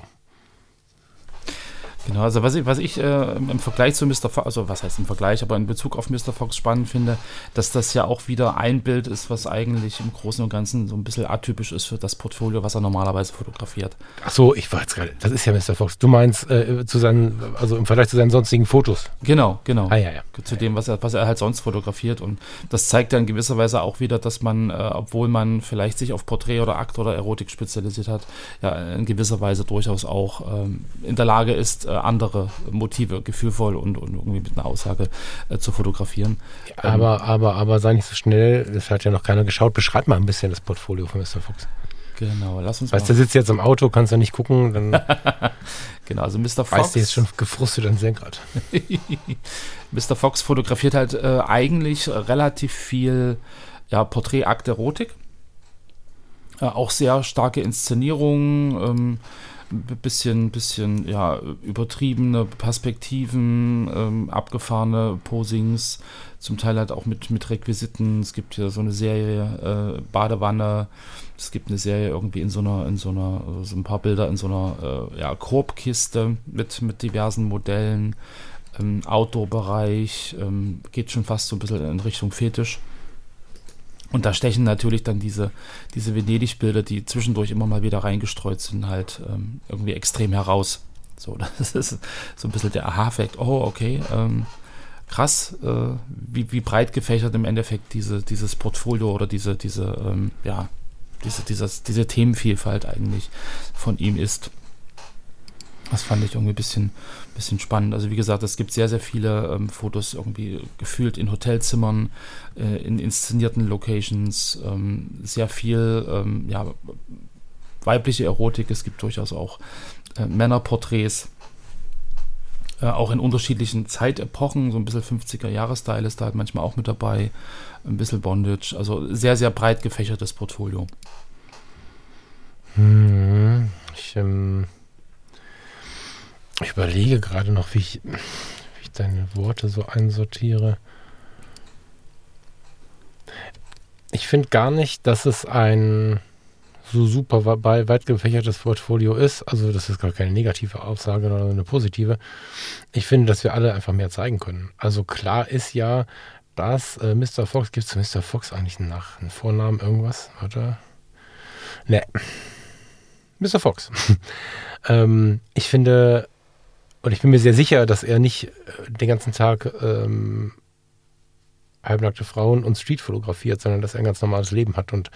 Genau, 2.07 2.21
also 2.21 2.43
was 2.43 2.55
ich, 2.55 2.65
was 2.65 2.77
ich 2.77 2.99
äh, 2.99 3.35
im 3.35 3.59
Vergleich 3.59 3.95
zu 3.95 4.05
Mr. 4.05 4.29
Fox, 4.29 4.45
also 4.45 4.69
was 4.69 4.83
heißt 4.83 4.99
im 4.99 5.05
Vergleich, 5.05 5.41
aber 5.41 5.55
in 5.55 5.65
Bezug 5.65 5.97
auf 5.97 6.09
Mr. 6.09 6.33
Fox 6.37 6.55
spannend 6.55 6.87
finde, 6.87 7.17
dass 7.53 7.71
das 7.71 7.93
ja 7.93 8.05
auch 8.05 8.27
wieder 8.27 8.57
ein 8.57 8.81
Bild 8.81 9.07
ist, 9.07 9.29
was 9.29 9.47
eigentlich 9.47 9.99
im 9.99 10.13
Großen 10.13 10.43
und 10.43 10.49
Ganzen 10.49 10.87
so 10.87 10.95
ein 10.95 11.03
bisschen 11.03 11.25
atypisch 11.25 11.71
ist 11.71 11.85
für 11.85 11.97
das 11.97 12.15
Portfolio, 12.15 12.63
was 12.63 12.75
er 12.75 12.81
normalerweise 12.81 13.33
fotografiert. 13.33 13.95
Ach 14.23 14.31
so, 14.31 14.53
ich 14.53 14.71
war 14.71 14.81
jetzt 14.81 14.95
gerade, 14.95 15.13
das 15.19 15.31
ist 15.31 15.45
ja 15.45 15.53
Mr. 15.53 15.75
Fox. 15.75 15.97
Du 15.97 16.07
meinst 16.07 16.49
äh, 16.49 16.85
zu 16.85 16.99
seinen, 16.99 17.41
also 17.59 17.75
im 17.75 17.85
Vergleich 17.85 18.09
zu 18.09 18.17
seinen 18.17 18.29
sonstigen 18.29 18.65
Fotos. 18.65 19.09
Genau, 19.23 19.59
genau. 19.63 19.87
Ah 19.89 19.95
ja, 19.95 20.11
ja. 20.11 20.21
zu 20.43 20.55
dem, 20.55 20.75
was 20.75 20.87
er, 20.87 21.01
was 21.01 21.13
er 21.13 21.25
halt 21.25 21.37
sonst 21.37 21.61
fotografiert. 21.61 22.21
Und 22.21 22.39
das 22.69 22.87
zeigt 22.89 23.13
ja 23.13 23.19
in 23.19 23.25
gewisser 23.25 23.57
Weise 23.57 23.81
auch 23.81 23.99
wieder, 23.99 24.19
dass 24.19 24.41
man, 24.41 24.69
äh, 24.69 24.73
obwohl 24.73 25.27
man 25.27 25.61
vielleicht 25.61 25.97
sich 25.97 26.13
auf 26.13 26.25
Porträt 26.25 26.59
oder 26.59 26.77
Akt 26.77 26.99
oder 26.99 27.15
Erotik 27.15 27.49
spezialisiert 27.49 28.07
hat, 28.07 28.21
ja 28.61 28.75
in 28.93 29.05
gewisser 29.05 29.41
Weise 29.41 29.63
durchaus 29.63 30.05
auch 30.05 30.41
ähm, 30.47 30.85
in 31.03 31.15
der 31.15 31.25
Lage 31.25 31.53
ist, 31.53 31.85
äh, 31.85 31.94
andere 32.03 32.49
Motive 32.69 33.21
gefühlvoll 33.21 33.75
und, 33.75 33.97
und 33.97 34.13
irgendwie 34.13 34.41
mit 34.41 34.57
einer 34.57 34.65
Aussage 34.65 35.09
äh, 35.49 35.57
zu 35.57 35.71
fotografieren. 35.71 36.37
Aber, 36.77 37.21
aber, 37.21 37.55
aber 37.55 37.79
sei 37.79 37.93
nicht 37.93 38.05
so 38.05 38.15
schnell, 38.15 38.65
das 38.65 38.89
hat 38.89 39.03
ja 39.03 39.11
noch 39.11 39.23
keiner 39.23 39.43
geschaut. 39.43 39.73
Beschreib 39.73 40.07
mal 40.07 40.15
ein 40.15 40.25
bisschen 40.25 40.49
das 40.49 40.61
Portfolio 40.61 41.05
von 41.05 41.21
Mr. 41.21 41.41
Fox. 41.41 41.67
Genau, 42.17 42.61
lass 42.61 42.81
uns 42.81 42.93
Weißt 42.93 43.09
du, 43.09 43.13
sitzt 43.13 43.35
jetzt 43.35 43.49
im 43.49 43.59
Auto, 43.59 43.89
kannst 43.89 44.13
du 44.13 44.17
nicht 44.17 44.31
gucken, 44.31 44.73
dann 44.73 44.91
Genau, 46.05 46.21
also 46.21 46.37
Mr. 46.37 46.63
Fox. 46.63 46.71
weißt 46.71 46.95
du 46.95 46.99
jetzt 46.99 47.13
schon 47.13 47.27
gefrustet 47.35 47.85
an 47.85 47.97
Senkrad. 47.97 48.39
Mr. 49.91 50.15
Fox 50.15 50.41
fotografiert 50.41 50.93
halt 50.93 51.13
äh, 51.13 51.41
eigentlich 51.45 52.07
relativ 52.07 52.73
viel 52.73 53.37
ja, 53.89 54.03
Porträt, 54.03 54.45
Akt, 54.45 54.67
Erotik. 54.67 55.13
Äh, 56.61 56.65
auch 56.65 56.91
sehr 56.91 57.23
starke 57.23 57.61
Inszenierungen, 57.61 58.71
ähm, 58.81 59.19
bisschen, 59.71 60.51
bisschen 60.51 61.07
ja, 61.07 61.39
übertriebene 61.63 62.45
Perspektiven, 62.45 63.89
ähm, 63.93 64.29
abgefahrene 64.29 65.19
Posings, 65.23 65.99
zum 66.39 66.57
Teil 66.57 66.77
halt 66.77 66.91
auch 66.91 67.05
mit, 67.05 67.29
mit 67.31 67.49
Requisiten. 67.49 68.19
Es 68.19 68.33
gibt 68.33 68.55
hier 68.55 68.69
so 68.69 68.81
eine 68.81 68.91
Serie 68.91 69.97
äh, 69.97 70.01
Badewanne, 70.11 70.87
es 71.37 71.51
gibt 71.51 71.69
eine 71.69 71.77
Serie 71.77 72.09
irgendwie 72.09 72.41
in 72.41 72.49
so 72.49 72.59
einer, 72.59 72.87
in 72.87 72.97
so 72.97 73.09
einer, 73.09 73.41
so 73.63 73.75
ein 73.75 73.83
paar 73.83 73.99
Bilder 73.99 74.27
in 74.27 74.37
so 74.37 74.47
einer 74.47 75.09
äh, 75.15 75.19
ja, 75.19 75.35
Korbkiste 75.35 76.37
mit, 76.45 76.81
mit 76.81 77.01
diversen 77.01 77.45
Modellen 77.45 78.15
ähm, 78.79 79.01
Outdoor-Bereich, 79.05 80.35
ähm, 80.39 80.81
geht 80.91 81.11
schon 81.11 81.23
fast 81.23 81.47
so 81.47 81.55
ein 81.55 81.59
bisschen 81.59 81.89
in 81.89 81.99
Richtung 81.99 82.31
Fetisch. 82.31 82.79
Und 84.15 84.25
da 84.25 84.33
stechen 84.33 84.63
natürlich 84.63 85.03
dann 85.03 85.19
diese, 85.19 85.51
diese 85.93 86.15
Venedig-Bilder, 86.15 86.83
die 86.83 87.03
zwischendurch 87.03 87.51
immer 87.51 87.67
mal 87.67 87.81
wieder 87.81 87.97
reingestreut 87.97 88.61
sind, 88.61 88.87
halt 88.87 89.19
ähm, 89.27 89.59
irgendwie 89.67 89.91
extrem 89.91 90.31
heraus. 90.31 90.79
So, 91.17 91.37
das 91.57 91.75
ist 91.75 91.99
so 92.37 92.47
ein 92.47 92.51
bisschen 92.51 92.71
der 92.71 92.87
Aha-Effekt. 92.87 93.37
Oh, 93.37 93.61
okay, 93.65 93.99
ähm, 94.13 94.45
krass, 95.09 95.57
äh, 95.61 95.97
wie, 96.07 96.49
wie 96.53 96.61
breit 96.61 96.93
gefächert 96.93 97.35
im 97.35 97.43
Endeffekt 97.43 97.93
diese, 97.93 98.21
dieses 98.21 98.55
Portfolio 98.55 99.11
oder 99.11 99.27
diese, 99.27 99.57
diese, 99.57 99.83
ähm, 99.83 100.31
ja, 100.45 100.69
diese, 101.25 101.41
dieses, 101.41 101.83
diese 101.83 102.07
Themenvielfalt 102.07 102.85
eigentlich 102.85 103.29
von 103.73 103.97
ihm 103.97 104.15
ist. 104.15 104.49
Das 105.95 106.03
fand 106.03 106.25
ich 106.25 106.35
irgendwie 106.35 106.51
ein 106.51 106.55
bisschen, 106.55 106.91
bisschen 107.35 107.57
spannend. 107.57 107.93
Also 107.93 108.11
wie 108.11 108.17
gesagt, 108.17 108.43
es 108.43 108.57
gibt 108.57 108.73
sehr, 108.73 108.89
sehr 108.89 108.99
viele 108.99 109.53
ähm, 109.53 109.69
Fotos 109.69 110.13
irgendwie 110.13 110.59
gefühlt 110.77 111.17
in 111.17 111.31
Hotelzimmern, 111.31 112.09
äh, 112.57 112.83
in 112.83 112.99
inszenierten 112.99 113.65
Locations, 113.65 114.59
ähm, 114.65 115.21
sehr 115.23 115.47
viel 115.47 116.05
ähm, 116.09 116.49
ja, 116.49 116.65
weibliche 117.85 118.25
Erotik. 118.25 118.71
Es 118.71 118.83
gibt 118.83 119.01
durchaus 119.01 119.31
auch 119.31 119.57
äh, 120.17 120.25
Männerporträts, 120.25 121.29
äh, 122.81 122.87
auch 122.87 123.11
in 123.11 123.21
unterschiedlichen 123.21 123.87
Zeitepochen. 123.87 124.73
So 124.73 124.77
ein 124.77 124.83
bisschen 124.83 125.01
50er-Jahre-Style 125.01 126.05
ist 126.05 126.19
da 126.19 126.25
halt 126.25 126.35
manchmal 126.35 126.65
auch 126.65 126.75
mit 126.75 126.89
dabei. 126.89 127.31
Ein 127.85 127.95
bisschen 127.95 128.19
Bondage. 128.19 128.75
Also 128.77 129.15
sehr, 129.15 129.37
sehr 129.37 129.49
breit 129.49 129.81
gefächertes 129.81 130.33
Portfolio. 130.33 130.87
Hm, 132.73 133.69
ich, 133.95 134.17
ähm, 134.17 134.65
ich 136.61 136.71
überlege 136.71 137.19
gerade 137.19 137.51
noch, 137.51 137.73
wie 137.73 137.79
ich, 137.79 138.01
wie 138.03 138.11
ich 138.81 138.91
deine 138.91 139.27
Worte 139.35 139.67
so 139.69 139.85
einsortiere. 139.85 140.77
Ich 144.11 144.27
finde 144.27 144.47
gar 144.49 144.71
nicht, 144.71 145.05
dass 145.07 145.25
es 145.25 145.45
ein 145.45 146.19
so 146.91 147.05
super 147.07 147.57
bei- 147.57 147.87
weit 147.87 148.05
gefächertes 148.05 148.59
Portfolio 148.59 149.15
ist. 149.15 149.41
Also 149.43 149.71
das 149.73 149.89
ist 149.89 149.99
gar 149.99 150.11
keine 150.11 150.31
negative 150.31 150.83
Aussage, 150.83 151.27
sondern 151.29 151.49
eine 151.49 151.63
positive. 151.63 152.19
Ich 152.93 153.07
finde, 153.07 153.25
dass 153.27 153.43
wir 153.43 153.53
alle 153.53 153.73
einfach 153.73 153.91
mehr 153.91 154.09
zeigen 154.11 154.39
können. 154.39 154.71
Also 154.77 155.03
klar 155.03 155.47
ist 155.49 155.73
ja, 155.73 156.05
dass 156.55 156.97
äh, 156.97 157.15
Mr. 157.15 157.45
Fox, 157.47 157.71
gibt 157.71 157.85
es 157.85 157.91
zu 157.91 157.99
Mr. 157.99 158.21
Fox 158.21 158.53
eigentlich 158.53 158.79
einen, 158.79 158.89
Nach 158.89 159.19
einen 159.19 159.31
Vornamen, 159.31 159.79
irgendwas? 159.79 160.29
Warte. 160.39 160.77
Ne. 161.87 162.03
Mr. 163.39 163.59
Fox. 163.59 163.91
ähm, 164.87 165.41
ich 165.55 165.67
finde, 165.67 166.29
und 167.05 167.11
ich 167.11 167.21
bin 167.21 167.29
mir 167.29 167.39
sehr 167.39 167.53
sicher, 167.53 167.85
dass 167.85 168.03
er 168.03 168.17
nicht 168.17 168.45
äh, 168.45 168.49
den 168.89 169.07
ganzen 169.07 169.31
Tag 169.31 169.71
ähm, 169.79 170.53
halbnackte 171.83 172.23
Frauen 172.23 172.63
und 172.63 172.79
Street 172.79 172.99
fotografiert, 172.99 173.61
sondern 173.61 173.81
dass 173.81 173.93
er 173.93 173.99
ein 173.99 174.05
ganz 174.05 174.23
normales 174.23 174.49
Leben 174.49 174.75
hat. 174.75 174.91
Und 174.91 175.11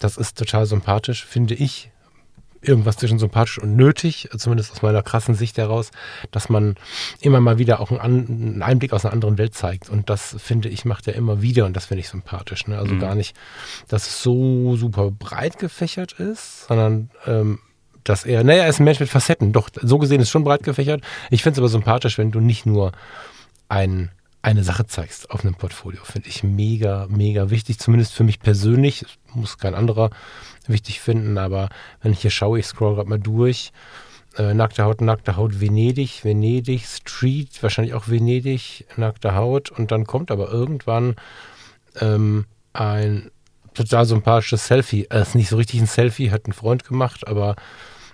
das 0.00 0.16
ist 0.16 0.36
total 0.36 0.66
sympathisch, 0.66 1.24
finde 1.24 1.54
ich. 1.54 1.92
Irgendwas 2.62 2.96
zwischen 2.96 3.18
sympathisch 3.20 3.58
und 3.58 3.76
nötig, 3.76 4.28
zumindest 4.36 4.72
aus 4.72 4.82
meiner 4.82 5.02
krassen 5.02 5.34
Sicht 5.34 5.56
heraus, 5.56 5.92
dass 6.30 6.50
man 6.50 6.74
immer 7.20 7.40
mal 7.40 7.58
wieder 7.58 7.80
auch 7.80 7.90
einen, 7.92 8.60
Einblick 8.62 8.92
aus 8.92 9.04
einer 9.04 9.14
anderen 9.14 9.38
Welt 9.38 9.54
zeigt. 9.54 9.88
Und 9.88 10.10
das 10.10 10.36
finde 10.38 10.68
ich, 10.68 10.84
macht 10.84 11.06
er 11.06 11.14
immer 11.14 11.40
wieder 11.40 11.64
und 11.64 11.74
das 11.74 11.86
finde 11.86 12.00
ich 12.00 12.08
sympathisch. 12.08 12.66
Ne? 12.66 12.76
Also 12.76 12.94
Mhm. 12.94 13.00
gar 13.00 13.14
nicht, 13.14 13.34
dass 13.88 14.08
es 14.08 14.22
so 14.22 14.76
super 14.76 15.10
breit 15.10 15.58
gefächert 15.58 16.14
ist, 16.14 16.66
sondern 16.66 17.10
ähm, 17.26 17.60
dass 18.10 18.24
er, 18.24 18.42
naja, 18.42 18.64
er 18.64 18.68
ist 18.68 18.80
ein 18.80 18.84
Mensch 18.84 18.98
mit 18.98 19.08
Facetten. 19.08 19.52
Doch, 19.52 19.70
so 19.80 19.98
gesehen 19.98 20.20
ist 20.20 20.30
schon 20.30 20.42
breit 20.42 20.64
gefächert. 20.64 21.02
Ich 21.30 21.44
finde 21.44 21.54
es 21.54 21.58
aber 21.58 21.68
sympathisch, 21.68 22.18
wenn 22.18 22.32
du 22.32 22.40
nicht 22.40 22.66
nur 22.66 22.90
ein, 23.68 24.10
eine 24.42 24.64
Sache 24.64 24.84
zeigst 24.86 25.30
auf 25.30 25.44
einem 25.44 25.54
Portfolio. 25.54 26.00
Finde 26.02 26.28
ich 26.28 26.42
mega, 26.42 27.06
mega 27.08 27.50
wichtig. 27.50 27.78
Zumindest 27.78 28.12
für 28.12 28.24
mich 28.24 28.40
persönlich. 28.40 29.06
Muss 29.32 29.58
kein 29.58 29.76
anderer 29.76 30.10
wichtig 30.66 30.98
finden. 30.98 31.38
Aber 31.38 31.68
wenn 32.02 32.12
ich 32.12 32.20
hier 32.20 32.32
schaue, 32.32 32.58
ich 32.58 32.66
scroll 32.66 32.96
gerade 32.96 33.08
mal 33.08 33.20
durch. 33.20 33.70
Äh, 34.36 34.54
nackte 34.54 34.82
Haut, 34.82 35.00
nackte 35.00 35.36
Haut, 35.36 35.60
Venedig, 35.60 36.24
Venedig, 36.24 36.86
Street, 36.86 37.62
wahrscheinlich 37.62 37.94
auch 37.94 38.08
Venedig, 38.08 38.86
nackte 38.96 39.36
Haut. 39.36 39.70
Und 39.70 39.92
dann 39.92 40.04
kommt 40.04 40.32
aber 40.32 40.50
irgendwann 40.50 41.14
ähm, 42.00 42.46
ein 42.72 43.30
total 43.74 44.04
sympathisches 44.04 44.66
Selfie. 44.66 45.06
Äh, 45.10 45.22
ist 45.22 45.36
nicht 45.36 45.48
so 45.48 45.56
richtig 45.56 45.80
ein 45.80 45.86
Selfie, 45.86 46.32
hat 46.32 46.48
ein 46.48 46.52
Freund 46.52 46.84
gemacht, 46.84 47.28
aber 47.28 47.54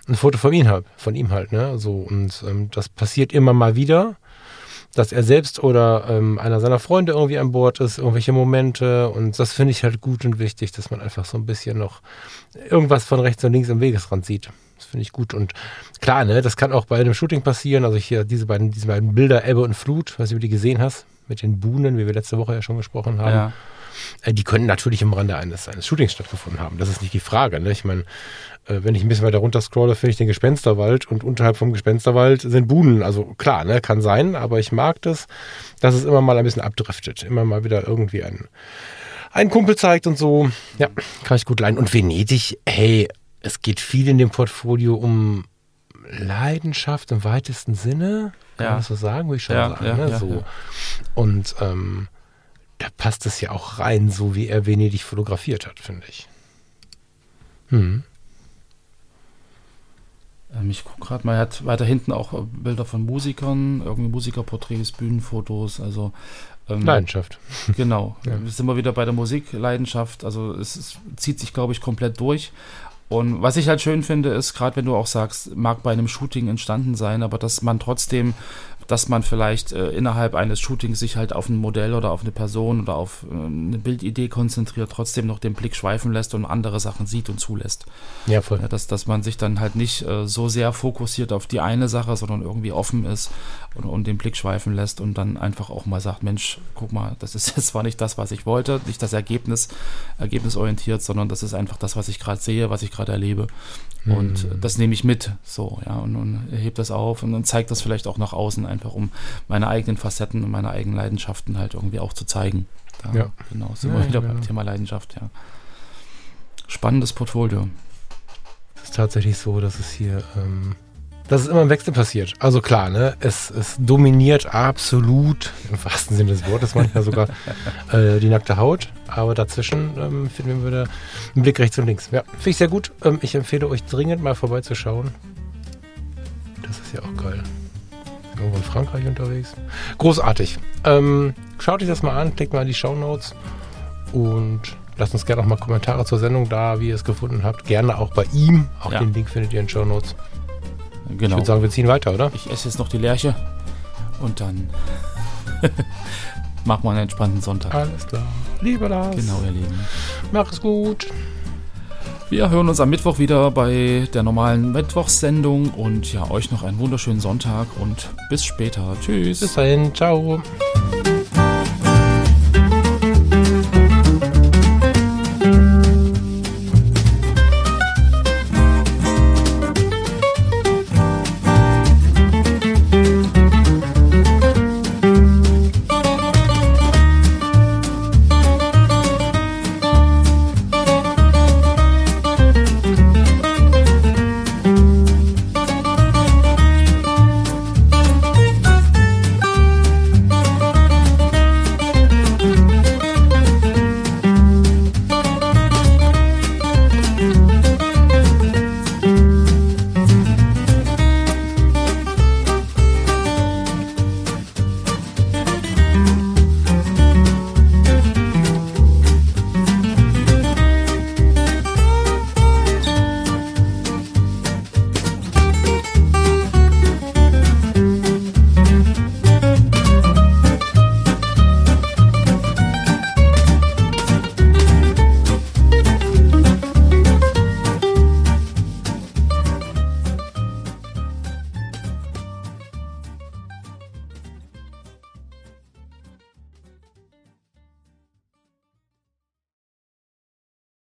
ein 0.07 0.15
Foto 0.15 0.37
von 0.37 0.53
ihm 0.53 0.67
halt, 0.67 0.85
von 0.95 1.15
ihm 1.15 1.31
halt, 1.31 1.51
ne? 1.51 1.77
So, 1.77 1.95
und 1.95 2.43
ähm, 2.47 2.69
das 2.71 2.89
passiert 2.89 3.33
immer 3.33 3.53
mal 3.53 3.75
wieder, 3.75 4.15
dass 4.95 5.11
er 5.11 5.23
selbst 5.23 5.63
oder 5.63 6.05
ähm, 6.09 6.39
einer 6.39 6.59
seiner 6.59 6.79
Freunde 6.79 7.11
irgendwie 7.11 7.37
an 7.37 7.51
Bord 7.51 7.79
ist, 7.79 7.97
irgendwelche 7.97 8.31
Momente. 8.31 9.09
Und 9.09 9.37
das 9.37 9.53
finde 9.53 9.71
ich 9.71 9.83
halt 9.83 10.01
gut 10.01 10.25
und 10.25 10.39
wichtig, 10.39 10.71
dass 10.71 10.89
man 10.89 11.01
einfach 11.01 11.25
so 11.25 11.37
ein 11.37 11.45
bisschen 11.45 11.77
noch 11.77 12.01
irgendwas 12.69 13.03
von 13.03 13.19
rechts 13.19 13.43
und 13.43 13.53
links 13.53 13.69
am 13.69 13.79
Wegesrand 13.79 14.25
sieht. 14.25 14.49
Das 14.77 14.85
finde 14.85 15.01
ich 15.01 15.11
gut. 15.11 15.33
Und 15.33 15.53
klar, 16.01 16.25
ne, 16.25 16.41
das 16.41 16.55
kann 16.55 16.71
auch 16.71 16.85
bei 16.85 16.99
einem 16.99 17.13
Shooting 17.13 17.41
passieren. 17.41 17.83
Also 17.83 17.97
hier 17.97 18.23
diese 18.23 18.45
beiden, 18.45 18.71
diese 18.71 18.87
beiden 18.87 19.13
Bilder, 19.13 19.45
Ebbe 19.45 19.61
und 19.61 19.73
Flut, 19.73 20.17
weiß 20.17 20.29
nicht, 20.29 20.35
ob 20.35 20.41
du 20.41 20.47
die 20.47 20.49
gesehen 20.49 20.79
hast, 20.79 21.05
mit 21.27 21.41
den 21.41 21.59
Buhnen, 21.59 21.97
wie 21.97 22.05
wir 22.05 22.13
letzte 22.13 22.37
Woche 22.37 22.53
ja 22.53 22.61
schon 22.61 22.77
gesprochen 22.77 23.19
haben. 23.19 23.31
Ja. 23.31 23.53
Äh, 24.21 24.33
die 24.33 24.43
können 24.43 24.65
natürlich 24.65 25.01
im 25.01 25.13
Rande 25.13 25.37
eines, 25.37 25.67
eines 25.67 25.85
Shootings 25.85 26.11
stattgefunden 26.11 26.61
haben. 26.61 26.77
Das 26.77 26.89
ist 26.89 27.01
nicht 27.01 27.13
die 27.13 27.19
Frage. 27.19 27.59
Ne? 27.59 27.71
Ich 27.71 27.85
meine, 27.85 28.03
äh, 28.67 28.79
wenn 28.83 28.95
ich 28.95 29.03
ein 29.03 29.09
bisschen 29.09 29.25
weiter 29.25 29.39
runter 29.39 29.61
scrolle, 29.61 29.95
finde 29.95 30.11
ich 30.11 30.17
den 30.17 30.27
Gespensterwald 30.27 31.07
und 31.07 31.23
unterhalb 31.23 31.57
vom 31.57 31.73
Gespensterwald 31.73 32.41
sind 32.41 32.67
Buhnen. 32.67 33.03
Also 33.03 33.25
klar, 33.37 33.63
ne, 33.63 33.81
kann 33.81 34.01
sein, 34.01 34.35
aber 34.35 34.59
ich 34.59 34.71
mag 34.71 35.01
das, 35.01 35.27
dass 35.79 35.95
es 35.95 36.05
immer 36.05 36.21
mal 36.21 36.37
ein 36.37 36.43
bisschen 36.43 36.61
abdriftet. 36.61 37.23
Immer 37.23 37.45
mal 37.45 37.63
wieder 37.63 37.87
irgendwie 37.87 38.23
ein, 38.23 38.47
ein 39.31 39.49
Kumpel 39.49 39.75
zeigt 39.75 40.07
und 40.07 40.17
so. 40.17 40.49
Ja, 40.77 40.87
kann 41.23 41.37
ich 41.37 41.45
gut 41.45 41.59
leiden. 41.59 41.77
Und 41.77 41.93
Venedig, 41.93 42.59
hey, 42.67 43.07
es 43.41 43.61
geht 43.61 43.79
viel 43.79 44.07
in 44.07 44.17
dem 44.17 44.29
Portfolio 44.29 44.95
um 44.95 45.45
Leidenschaft 46.09 47.11
im 47.11 47.23
weitesten 47.23 47.75
Sinne. 47.75 48.33
Kann 48.57 48.65
ja. 48.65 48.71
man 48.71 48.79
das 48.79 48.87
so 48.87 48.95
sagen? 48.95 49.27
Würde 49.27 49.37
ich 49.37 49.43
schon 49.43 49.55
ja, 49.55 49.69
sagen. 49.69 49.85
Ja, 49.85 49.95
ne? 49.95 50.17
so. 50.17 50.43
Und 51.15 51.55
ähm, 51.61 52.07
da 52.77 52.87
passt 52.95 53.25
es 53.25 53.41
ja 53.41 53.51
auch 53.51 53.79
rein, 53.79 54.09
so 54.09 54.35
wie 54.35 54.47
er 54.47 54.65
Venedig 54.65 55.03
fotografiert 55.03 55.65
hat, 55.67 55.79
finde 55.79 56.05
ich. 56.07 56.27
Hm. 57.69 58.03
Ähm, 60.55 60.69
ich 60.69 60.83
gucke 60.83 61.01
gerade 61.01 61.25
mal, 61.25 61.35
er 61.35 61.41
hat 61.41 61.65
weiter 61.65 61.85
hinten 61.85 62.11
auch 62.11 62.33
äh, 62.33 62.45
Bilder 62.51 62.85
von 62.85 63.05
Musikern, 63.05 63.81
irgendwie 63.83 64.09
Musikerporträts, 64.09 64.91
Bühnenfotos, 64.91 65.79
also 65.81 66.13
ähm, 66.69 66.83
Leidenschaft. 66.83 67.39
Genau. 67.75 68.17
Ja. 68.25 68.41
Wir 68.41 68.51
sind 68.51 68.65
wir 68.65 68.77
wieder 68.77 68.93
bei 68.93 69.05
der 69.05 69.13
Musikleidenschaft. 69.13 70.23
Also 70.23 70.53
es, 70.53 70.75
es 70.75 70.97
zieht 71.15 71.39
sich, 71.39 71.53
glaube 71.53 71.73
ich, 71.73 71.81
komplett 71.81 72.19
durch. 72.19 72.51
Und 73.09 73.41
was 73.41 73.55
ich 73.55 73.69
halt 73.69 73.81
schön 73.81 74.03
finde, 74.03 74.29
ist, 74.29 74.53
gerade 74.53 74.75
wenn 74.75 74.85
du 74.85 74.95
auch 74.95 75.07
sagst, 75.07 75.55
mag 75.55 75.81
bei 75.81 75.93
einem 75.93 76.09
Shooting 76.09 76.49
entstanden 76.49 76.95
sein, 76.95 77.23
aber 77.23 77.37
dass 77.37 77.61
man 77.61 77.79
trotzdem 77.79 78.33
dass 78.87 79.09
man 79.09 79.21
vielleicht 79.21 79.73
äh, 79.73 79.89
innerhalb 79.89 80.33
eines 80.33 80.59
Shootings 80.61 80.99
sich 80.99 81.17
halt 81.17 81.33
auf 81.33 81.49
ein 81.49 81.57
Modell 81.57 81.93
oder 81.93 82.11
auf 82.11 82.21
eine 82.21 82.31
Person 82.31 82.81
oder 82.81 82.95
auf 82.95 83.25
äh, 83.29 83.33
eine 83.33 83.77
Bildidee 83.77 84.29
konzentriert, 84.29 84.91
trotzdem 84.91 85.27
noch 85.27 85.39
den 85.39 85.53
Blick 85.53 85.75
schweifen 85.75 86.13
lässt 86.13 86.33
und 86.33 86.45
andere 86.45 86.79
Sachen 86.79 87.05
sieht 87.05 87.29
und 87.29 87.39
zulässt. 87.39 87.85
Ja, 88.27 88.41
voll. 88.41 88.59
Ja, 88.61 88.69
dass, 88.69 88.87
dass 88.87 89.05
man 89.05 89.23
sich 89.23 89.35
dann 89.37 89.59
halt 89.59 89.75
nicht 89.75 90.03
äh, 90.03 90.25
so 90.25 90.47
sehr 90.47 90.71
fokussiert 90.71 91.33
auf 91.33 91.47
die 91.47 91.59
eine 91.59 91.89
Sache, 91.89 92.15
sondern 92.15 92.41
irgendwie 92.41 92.71
offen 92.71 93.05
ist 93.05 93.29
und, 93.75 93.83
und, 93.83 94.07
den 94.07 94.17
Blick 94.17 94.37
schweifen 94.37 94.73
lässt 94.73 95.01
und 95.01 95.15
dann 95.17 95.35
einfach 95.37 95.69
auch 95.69 95.85
mal 95.85 95.99
sagt, 95.99 96.23
Mensch, 96.23 96.59
guck 96.73 96.93
mal, 96.93 97.17
das 97.19 97.35
ist 97.35 97.47
jetzt 97.57 97.67
zwar 97.67 97.83
nicht 97.83 97.99
das, 97.99 98.17
was 98.17 98.31
ich 98.31 98.45
wollte, 98.45 98.79
nicht 98.85 99.01
das 99.01 99.11
Ergebnis, 99.11 99.67
ergebnisorientiert, 100.17 101.01
sondern 101.01 101.27
das 101.27 101.43
ist 101.43 101.53
einfach 101.53 101.77
das, 101.77 101.97
was 101.97 102.07
ich 102.07 102.19
gerade 102.19 102.41
sehe, 102.41 102.69
was 102.69 102.83
ich 102.83 102.91
gerade 102.91 103.11
erlebe. 103.11 103.47
Und 104.15 104.43
mhm. 104.43 104.61
das 104.61 104.77
nehme 104.77 104.93
ich 104.93 105.03
mit, 105.03 105.31
so, 105.43 105.79
ja, 105.85 105.95
und, 105.95 106.15
und 106.15 106.47
hebt 106.51 106.79
das 106.79 106.91
auf 106.91 107.23
und 107.23 107.31
dann 107.33 107.43
zeigt 107.43 107.71
das 107.71 107.81
vielleicht 107.81 108.07
auch 108.07 108.17
nach 108.17 108.33
außen 108.33 108.65
einfach, 108.65 108.93
um 108.93 109.11
meine 109.47 109.67
eigenen 109.67 109.97
Facetten 109.97 110.43
und 110.43 110.51
meine 110.51 110.69
eigenen 110.69 110.95
Leidenschaften 110.95 111.57
halt 111.57 111.73
irgendwie 111.73 111.99
auch 111.99 112.13
zu 112.13 112.25
zeigen. 112.25 112.67
Da, 113.03 113.13
ja. 113.13 113.31
Genau, 113.51 113.71
sind 113.75 113.93
ja, 113.93 113.99
wir 113.99 114.07
wieder 114.07 114.21
ja, 114.21 114.27
beim 114.27 114.41
Thema 114.41 114.61
Leidenschaft, 114.61 115.15
ja. 115.15 115.29
Spannendes 116.67 117.13
Portfolio. 117.13 117.67
Es 118.75 118.83
ist 118.83 118.95
tatsächlich 118.95 119.37
so, 119.37 119.59
dass 119.61 119.79
es 119.79 119.91
hier 119.91 120.23
ähm, 120.35 120.75
dass 121.27 121.41
es 121.41 121.47
immer 121.47 121.61
im 121.61 121.69
Wechsel 121.69 121.93
passiert. 121.93 122.33
Also 122.39 122.61
klar, 122.61 122.89
ne, 122.89 123.15
es, 123.19 123.49
es 123.49 123.75
dominiert 123.79 124.53
absolut, 124.53 125.51
im 125.71 125.83
wahrsten 125.83 126.15
Sinne 126.15 126.31
des 126.31 126.49
Wortes 126.49 126.75
manchmal 126.75 127.03
sogar, 127.03 127.27
äh, 127.91 128.19
die 128.19 128.29
nackte 128.29 128.57
Haut. 128.57 128.89
Aber 129.07 129.33
dazwischen 129.33 129.91
ähm, 129.97 130.29
finden 130.29 130.61
wir 130.61 130.67
wieder 130.67 130.87
einen 131.35 131.43
Blick 131.43 131.59
rechts 131.59 131.77
und 131.77 131.85
links. 131.85 132.09
Ja, 132.11 132.23
finde 132.23 132.49
ich 132.49 132.57
sehr 132.57 132.67
gut. 132.67 132.91
Ähm, 133.03 133.19
ich 133.21 133.35
empfehle 133.35 133.67
euch 133.67 133.83
dringend 133.83 134.21
mal 134.21 134.35
vorbeizuschauen. 134.35 135.11
Das 136.61 136.79
ist 136.79 136.93
ja 136.93 137.01
auch 137.01 137.23
geil. 137.23 137.41
Irgendwo 138.37 138.57
in 138.57 138.63
Frankreich 138.63 139.05
unterwegs. 139.05 139.53
Großartig. 139.97 140.59
Ähm, 140.83 141.33
schaut 141.59 141.81
euch 141.81 141.87
das 141.87 142.03
mal 142.03 142.19
an, 142.19 142.35
klickt 142.35 142.53
mal 142.53 142.61
in 142.61 142.67
die 142.67 142.73
Show 142.73 142.95
Notes 142.95 143.33
und 144.11 144.61
lasst 144.97 145.13
uns 145.13 145.25
gerne 145.25 145.41
auch 145.41 145.45
mal 145.45 145.57
Kommentare 145.57 146.05
zur 146.05 146.19
Sendung 146.19 146.49
da, 146.49 146.79
wie 146.79 146.89
ihr 146.89 146.95
es 146.95 147.03
gefunden 147.03 147.43
habt. 147.43 147.65
Gerne 147.65 147.97
auch 147.97 148.13
bei 148.13 148.25
ihm. 148.33 148.67
Auch 148.81 148.91
ja. 148.91 148.99
den 148.99 149.13
Link 149.13 149.29
findet 149.29 149.53
ihr 149.53 149.59
in 149.59 149.65
den 149.65 149.69
Show 149.69 149.85
Notes. 149.85 150.15
Genau. 151.09 151.23
Ich 151.23 151.31
würde 151.31 151.45
sagen, 151.45 151.61
wir 151.61 151.69
ziehen 151.69 151.87
weiter, 151.87 152.13
oder? 152.13 152.31
Ich 152.33 152.49
esse 152.49 152.67
jetzt 152.67 152.79
noch 152.79 152.89
die 152.89 152.97
Lerche 152.97 153.35
und 154.19 154.39
dann 154.39 154.69
machen 156.65 156.83
wir 156.83 156.91
einen 156.91 156.99
entspannten 156.99 157.41
Sonntag. 157.41 157.73
Alles 157.73 158.07
klar. 158.07 158.23
Liebe 158.61 158.87
Lars. 158.87 159.15
Genau, 159.15 159.39
ihr 159.45 159.51
Lieben. 159.51 159.79
Mach 160.31 160.51
es 160.51 160.61
gut. 160.61 161.07
Wir 162.29 162.49
hören 162.49 162.67
uns 162.67 162.81
am 162.81 162.89
Mittwoch 162.89 163.19
wieder 163.19 163.51
bei 163.51 164.07
der 164.13 164.21
normalen 164.21 164.73
Mittwochssendung 164.73 165.69
und 165.69 166.11
ja, 166.11 166.29
euch 166.29 166.51
noch 166.51 166.63
einen 166.63 166.77
wunderschönen 166.77 167.21
Sonntag 167.21 167.67
und 167.79 168.09
bis 168.29 168.43
später. 168.43 168.97
Tschüss. 168.99 169.39
Bis 169.39 169.53
dahin. 169.53 169.95
Ciao. 169.95 170.41